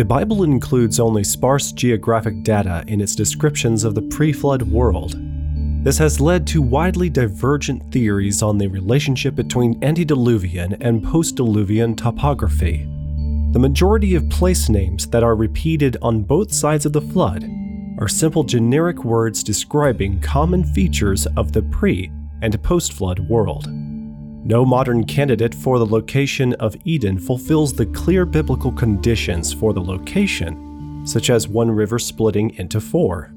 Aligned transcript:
The 0.00 0.06
Bible 0.06 0.44
includes 0.44 0.98
only 0.98 1.22
sparse 1.22 1.72
geographic 1.72 2.42
data 2.42 2.82
in 2.86 3.02
its 3.02 3.14
descriptions 3.14 3.84
of 3.84 3.94
the 3.94 4.00
pre 4.00 4.32
flood 4.32 4.62
world. 4.62 5.14
This 5.84 5.98
has 5.98 6.22
led 6.22 6.46
to 6.46 6.62
widely 6.62 7.10
divergent 7.10 7.92
theories 7.92 8.42
on 8.42 8.56
the 8.56 8.68
relationship 8.68 9.34
between 9.34 9.78
antediluvian 9.84 10.78
and 10.80 11.04
postdiluvian 11.04 11.98
topography. 11.98 12.88
The 13.52 13.58
majority 13.58 14.14
of 14.14 14.30
place 14.30 14.70
names 14.70 15.06
that 15.08 15.22
are 15.22 15.36
repeated 15.36 15.98
on 16.00 16.22
both 16.22 16.50
sides 16.50 16.86
of 16.86 16.94
the 16.94 17.02
flood 17.02 17.44
are 17.98 18.08
simple 18.08 18.42
generic 18.42 19.04
words 19.04 19.44
describing 19.44 20.18
common 20.20 20.64
features 20.64 21.26
of 21.36 21.52
the 21.52 21.60
pre 21.64 22.10
and 22.40 22.62
post 22.62 22.94
flood 22.94 23.18
world. 23.28 23.68
No 24.42 24.64
modern 24.64 25.04
candidate 25.04 25.54
for 25.54 25.78
the 25.78 25.86
location 25.86 26.54
of 26.54 26.74
Eden 26.84 27.18
fulfills 27.18 27.74
the 27.74 27.86
clear 27.86 28.24
biblical 28.24 28.72
conditions 28.72 29.52
for 29.52 29.74
the 29.74 29.82
location, 29.82 31.02
such 31.06 31.28
as 31.28 31.46
one 31.46 31.70
river 31.70 31.98
splitting 31.98 32.50
into 32.54 32.80
four. 32.80 33.34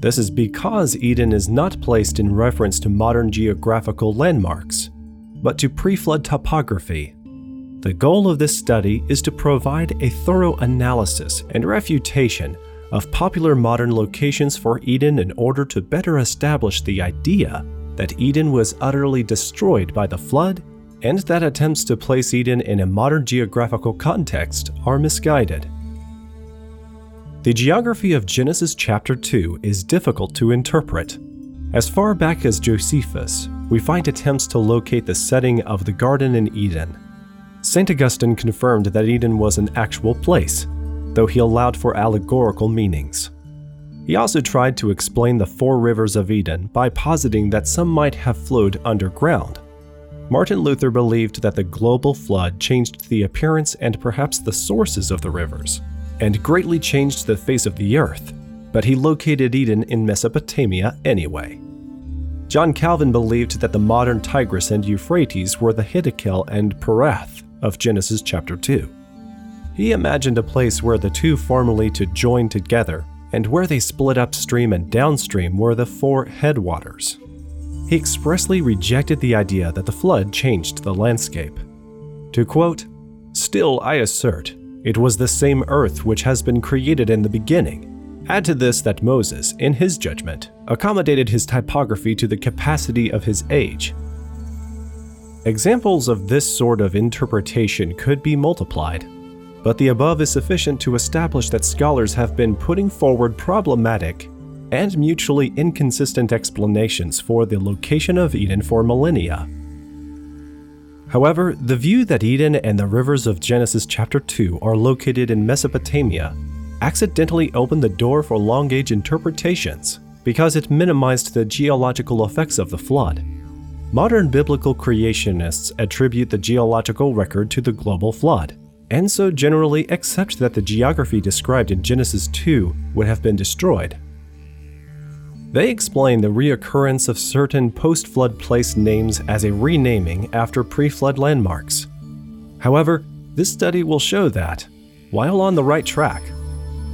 This 0.00 0.16
is 0.16 0.30
because 0.30 0.96
Eden 0.96 1.32
is 1.32 1.48
not 1.48 1.80
placed 1.80 2.20
in 2.20 2.32
reference 2.32 2.78
to 2.80 2.88
modern 2.88 3.32
geographical 3.32 4.14
landmarks, 4.14 4.90
but 5.42 5.58
to 5.58 5.68
pre 5.68 5.96
flood 5.96 6.24
topography. 6.24 7.16
The 7.80 7.92
goal 7.92 8.28
of 8.30 8.38
this 8.38 8.56
study 8.56 9.02
is 9.08 9.20
to 9.22 9.32
provide 9.32 10.00
a 10.00 10.08
thorough 10.08 10.54
analysis 10.56 11.42
and 11.50 11.64
refutation 11.64 12.56
of 12.92 13.10
popular 13.10 13.56
modern 13.56 13.94
locations 13.94 14.56
for 14.56 14.78
Eden 14.84 15.18
in 15.18 15.32
order 15.32 15.64
to 15.64 15.80
better 15.80 16.18
establish 16.18 16.82
the 16.82 17.02
idea 17.02 17.64
that 17.98 18.18
Eden 18.18 18.52
was 18.52 18.76
utterly 18.80 19.24
destroyed 19.24 19.92
by 19.92 20.06
the 20.06 20.16
flood, 20.16 20.62
and 21.02 21.18
that 21.20 21.42
attempts 21.42 21.82
to 21.84 21.96
place 21.96 22.32
Eden 22.32 22.60
in 22.60 22.80
a 22.80 22.86
modern 22.86 23.26
geographical 23.26 23.92
context 23.92 24.70
are 24.86 25.00
misguided. 25.00 25.68
The 27.42 27.52
geography 27.52 28.12
of 28.12 28.24
Genesis 28.24 28.76
chapter 28.76 29.16
2 29.16 29.60
is 29.64 29.82
difficult 29.82 30.32
to 30.36 30.52
interpret. 30.52 31.18
As 31.72 31.88
far 31.88 32.14
back 32.14 32.44
as 32.44 32.60
Josephus, 32.60 33.48
we 33.68 33.80
find 33.80 34.06
attempts 34.06 34.46
to 34.48 34.58
locate 34.58 35.04
the 35.04 35.14
setting 35.14 35.60
of 35.62 35.84
the 35.84 35.92
Garden 35.92 36.36
in 36.36 36.56
Eden. 36.56 36.96
St. 37.62 37.90
Augustine 37.90 38.36
confirmed 38.36 38.86
that 38.86 39.06
Eden 39.06 39.38
was 39.38 39.58
an 39.58 39.70
actual 39.74 40.14
place, 40.14 40.68
though 41.14 41.26
he 41.26 41.40
allowed 41.40 41.76
for 41.76 41.96
allegorical 41.96 42.68
meanings. 42.68 43.30
He 44.08 44.16
also 44.16 44.40
tried 44.40 44.74
to 44.78 44.90
explain 44.90 45.36
the 45.36 45.44
four 45.44 45.78
rivers 45.78 46.16
of 46.16 46.30
Eden 46.30 46.68
by 46.72 46.88
positing 46.88 47.50
that 47.50 47.68
some 47.68 47.88
might 47.88 48.14
have 48.14 48.38
flowed 48.38 48.80
underground. 48.82 49.58
Martin 50.30 50.60
Luther 50.60 50.90
believed 50.90 51.42
that 51.42 51.54
the 51.54 51.62
global 51.62 52.14
flood 52.14 52.58
changed 52.58 53.06
the 53.10 53.24
appearance 53.24 53.74
and 53.74 54.00
perhaps 54.00 54.38
the 54.38 54.52
sources 54.52 55.10
of 55.10 55.20
the 55.20 55.30
rivers, 55.30 55.82
and 56.20 56.42
greatly 56.42 56.78
changed 56.78 57.26
the 57.26 57.36
face 57.36 57.66
of 57.66 57.76
the 57.76 57.98
earth, 57.98 58.32
but 58.72 58.82
he 58.82 58.94
located 58.94 59.54
Eden 59.54 59.82
in 59.82 60.06
Mesopotamia 60.06 60.96
anyway. 61.04 61.60
John 62.46 62.72
Calvin 62.72 63.12
believed 63.12 63.60
that 63.60 63.72
the 63.72 63.78
modern 63.78 64.22
Tigris 64.22 64.70
and 64.70 64.86
Euphrates 64.86 65.60
were 65.60 65.74
the 65.74 65.84
Hiddekel 65.84 66.48
and 66.48 66.74
Perath 66.80 67.42
of 67.60 67.76
Genesis 67.76 68.22
chapter 68.22 68.56
2. 68.56 68.88
He 69.74 69.92
imagined 69.92 70.38
a 70.38 70.42
place 70.42 70.82
where 70.82 70.96
the 70.96 71.10
two 71.10 71.36
formerly 71.36 71.90
to 71.90 72.06
join 72.06 72.48
together 72.48 73.04
and 73.32 73.46
where 73.46 73.66
they 73.66 73.80
split 73.80 74.18
upstream 74.18 74.72
and 74.72 74.90
downstream 74.90 75.56
were 75.56 75.74
the 75.74 75.86
four 75.86 76.24
headwaters. 76.24 77.18
He 77.88 77.96
expressly 77.96 78.60
rejected 78.60 79.20
the 79.20 79.34
idea 79.34 79.72
that 79.72 79.86
the 79.86 79.92
flood 79.92 80.32
changed 80.32 80.82
the 80.82 80.94
landscape. 80.94 81.58
To 82.32 82.44
quote, 82.44 82.86
Still, 83.32 83.80
I 83.80 83.96
assert, 83.96 84.54
it 84.84 84.96
was 84.96 85.16
the 85.16 85.28
same 85.28 85.64
earth 85.68 86.04
which 86.04 86.22
has 86.22 86.42
been 86.42 86.60
created 86.60 87.10
in 87.10 87.22
the 87.22 87.28
beginning. 87.28 88.24
Add 88.28 88.44
to 88.46 88.54
this 88.54 88.82
that 88.82 89.02
Moses, 89.02 89.54
in 89.58 89.72
his 89.72 89.96
judgment, 89.96 90.50
accommodated 90.66 91.28
his 91.28 91.46
topography 91.46 92.14
to 92.14 92.26
the 92.26 92.36
capacity 92.36 93.10
of 93.10 93.24
his 93.24 93.44
age. 93.50 93.94
Examples 95.46 96.08
of 96.08 96.28
this 96.28 96.56
sort 96.56 96.80
of 96.80 96.94
interpretation 96.94 97.94
could 97.94 98.22
be 98.22 98.36
multiplied, 98.36 99.06
but 99.68 99.76
the 99.76 99.88
above 99.88 100.22
is 100.22 100.30
sufficient 100.30 100.80
to 100.80 100.94
establish 100.94 101.50
that 101.50 101.62
scholars 101.62 102.14
have 102.14 102.34
been 102.34 102.56
putting 102.56 102.88
forward 102.88 103.36
problematic 103.36 104.30
and 104.72 104.96
mutually 104.96 105.52
inconsistent 105.56 106.32
explanations 106.32 107.20
for 107.20 107.44
the 107.44 107.62
location 107.62 108.16
of 108.16 108.34
Eden 108.34 108.62
for 108.62 108.82
millennia. 108.82 109.46
However, 111.08 111.54
the 111.54 111.76
view 111.76 112.06
that 112.06 112.24
Eden 112.24 112.56
and 112.56 112.78
the 112.78 112.86
rivers 112.86 113.26
of 113.26 113.40
Genesis 113.40 113.84
chapter 113.84 114.18
2 114.18 114.58
are 114.62 114.74
located 114.74 115.30
in 115.30 115.44
Mesopotamia 115.44 116.34
accidentally 116.80 117.52
opened 117.52 117.82
the 117.82 117.90
door 117.90 118.22
for 118.22 118.38
long 118.38 118.72
age 118.72 118.90
interpretations 118.90 120.00
because 120.24 120.56
it 120.56 120.70
minimized 120.70 121.34
the 121.34 121.44
geological 121.44 122.24
effects 122.24 122.58
of 122.58 122.70
the 122.70 122.78
flood. 122.78 123.22
Modern 123.92 124.30
biblical 124.30 124.74
creationists 124.74 125.72
attribute 125.78 126.30
the 126.30 126.38
geological 126.38 127.12
record 127.12 127.50
to 127.50 127.60
the 127.60 127.72
global 127.72 128.14
flood, 128.14 128.56
and 128.90 129.10
so 129.10 129.30
generally 129.30 129.86
accept 129.90 130.38
that 130.38 130.54
the 130.54 130.62
geography 130.62 131.20
described 131.20 131.70
in 131.70 131.82
Genesis 131.82 132.28
2 132.28 132.74
would 132.94 133.06
have 133.06 133.22
been 133.22 133.36
destroyed. 133.36 133.98
They 135.52 135.70
explain 135.70 136.20
the 136.20 136.28
reoccurrence 136.28 137.08
of 137.08 137.18
certain 137.18 137.70
post 137.70 138.06
flood 138.06 138.38
place 138.38 138.76
names 138.76 139.22
as 139.28 139.44
a 139.44 139.52
renaming 139.52 140.32
after 140.34 140.62
pre 140.62 140.88
flood 140.88 141.18
landmarks. 141.18 141.86
However, 142.58 143.04
this 143.34 143.50
study 143.50 143.82
will 143.82 143.98
show 143.98 144.28
that, 144.30 144.66
while 145.10 145.40
on 145.40 145.54
the 145.54 145.64
right 145.64 145.86
track, 145.86 146.22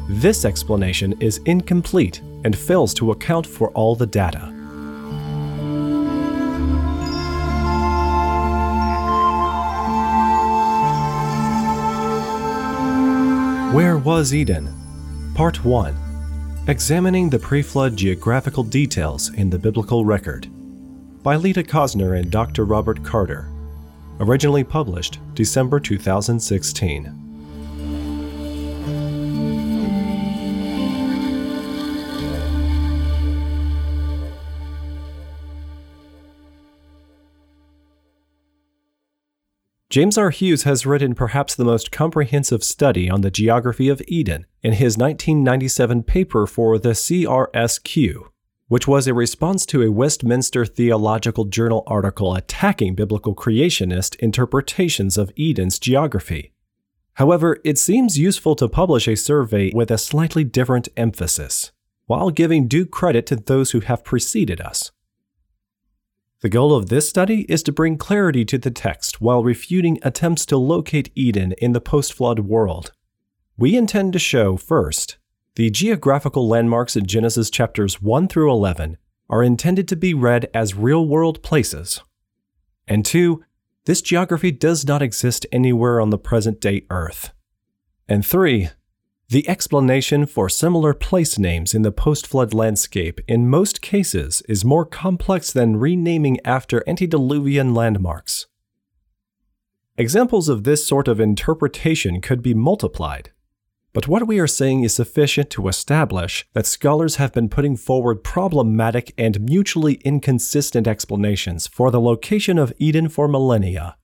this 0.09 0.45
explanation 0.45 1.15
is 1.21 1.39
incomplete 1.47 2.21
and 2.45 2.57
fails 2.57 2.95
to 2.95 3.11
account 3.11 3.47
for 3.47 3.71
all 3.71 3.97
the 3.97 4.07
data. 4.07 4.54
Where 13.75 13.99
was 13.99 14.33
Eden? 14.33 14.73
Part 15.35 15.65
1 15.65 16.65
Examining 16.69 17.29
the 17.29 17.41
pre 17.41 17.61
flood 17.61 17.97
geographical 17.97 18.63
details 18.63 19.35
in 19.35 19.51
the 19.51 19.59
biblical 19.59 20.05
record 20.05 20.47
by 21.25 21.35
Lita 21.35 21.65
Cosner 21.65 22.17
and 22.17 22.31
Dr. 22.31 22.67
Robert 22.67 23.03
Carter. 23.03 23.51
Originally 24.21 24.63
published 24.63 25.19
December 25.35 25.81
2016. 25.81 27.24
James 39.95 40.19
R. 40.19 40.31
Hughes 40.31 40.65
has 40.65 40.85
written 40.85 41.15
perhaps 41.15 41.55
the 41.55 41.65
most 41.65 41.93
comprehensive 41.93 42.65
study 42.65 43.09
on 43.09 43.21
the 43.21 43.31
geography 43.31 43.89
of 43.89 44.03
Eden 44.09 44.45
in 44.61 44.73
his 44.73 44.99
1997 44.99 46.03
paper 46.03 46.49
for 46.49 46.81
the 46.81 46.95
CRSQ, 46.95 48.25
which 48.67 48.89
was 48.89 49.07
a 49.07 49.15
response 49.15 49.65
to 49.67 49.83
a 49.83 49.93
Westminster 49.93 50.67
Theological 50.67 51.45
Journal 51.45 51.85
article 51.87 52.35
attacking 52.35 52.97
biblical 52.97 53.37
creationist 53.37 54.17
interpretations 54.17 55.17
of 55.17 55.31
Eden's 55.39 55.79
geography. 55.79 56.51
However, 57.13 57.61
it 57.63 57.79
seems 57.79 58.19
useful 58.19 58.57
to 58.57 58.69
publish 58.69 59.07
a 59.07 59.15
survey 59.15 59.71
with 59.73 59.93
a 59.93 59.97
slightly 59.97 60.43
different 60.43 60.89
emphasis, 60.97 61.71
while 62.07 62.31
giving 62.31 62.67
due 62.67 62.85
credit 62.85 63.27
to 63.27 63.37
those 63.37 63.71
who 63.71 63.79
have 63.79 64.03
preceded 64.03 64.61
us. 64.61 64.91
The 66.45 66.51
goal 66.51 66.77
of 66.77 66.91
this 66.91 67.09
study 67.09 67.47
is 67.49 67.63
to 67.63 67.73
bring 67.73 67.97
clarity 67.97 68.45
to 68.45 68.59
the 68.59 68.71
text 68.71 69.19
while 69.19 69.43
refuting 69.43 69.99
attempts 70.03 70.45
to 70.45 70.59
locate 70.59 71.11
Eden 71.15 71.53
in 71.53 71.73
the 71.73 71.81
post 71.81 72.13
flood 72.13 72.41
world. 72.41 72.93
We 73.57 73.79
intend 73.79 74.13
to 74.13 74.19
show, 74.19 74.59
first, 74.59 75.17
the 75.55 75.71
geographical 75.71 76.47
landmarks 76.47 76.97
in 76.97 77.07
Genesis 77.07 77.49
chapters 77.49 78.03
1 78.03 78.29
through 78.29 78.53
11 78.53 78.99
are 79.31 79.43
intended 79.43 79.89
to 79.89 79.97
be 79.97 80.13
read 80.13 80.51
as 80.53 80.75
real 80.75 81.09
world 81.09 81.43
places. 81.43 82.03
And 82.87 83.07
two, 83.07 83.43
this 83.87 84.03
geography 84.03 84.51
does 84.51 84.87
not 84.87 85.01
exist 85.01 85.47
anywhere 85.51 85.99
on 85.99 86.11
the 86.11 86.19
present 86.19 86.61
day 86.61 86.85
Earth. 86.91 87.33
And 88.07 88.23
three, 88.23 88.69
the 89.35 89.49
explanation 89.49 90.27
for 90.27 90.49
similar 90.49 90.95
place 90.95 91.41
names 91.41 91.75
in 91.75 91.83
the 91.83 91.91
post 91.91 92.25
flood 92.25 92.55
landscape 92.55 93.21
in 93.27 93.51
most 93.51 93.83
cases 93.83 94.43
is 94.49 94.65
more 94.65 94.85
complex 94.85 95.53
than 95.53 95.75
renaming 95.75 96.39
after 96.45 96.89
antediluvian 96.89 97.75
landmarks. 97.75 98.47
Examples 99.99 100.49
of 100.49 100.63
this 100.63 100.87
sort 100.87 101.09
of 101.09 101.19
interpretation 101.19 102.21
could 102.21 102.43
be 102.43 102.55
multiplied, 102.55 103.33
but 103.93 104.07
what 104.07 104.29
we 104.29 104.39
are 104.39 104.47
saying 104.47 104.85
is 104.85 104.95
sufficient 104.95 105.51
to 105.51 105.67
establish 105.67 106.47
that 106.53 106.65
scholars 106.65 107.17
have 107.17 107.33
been 107.33 107.49
putting 107.49 107.77
forward 107.77 108.23
problematic 108.23 109.13
and 109.19 109.41
mutually 109.41 109.95
inconsistent 110.05 110.87
explanations 110.87 111.67
for 111.67 111.91
the 111.91 112.01
location 112.01 112.57
of 112.57 112.73
Eden 112.79 113.09
for 113.09 113.27
millennia. 113.27 113.97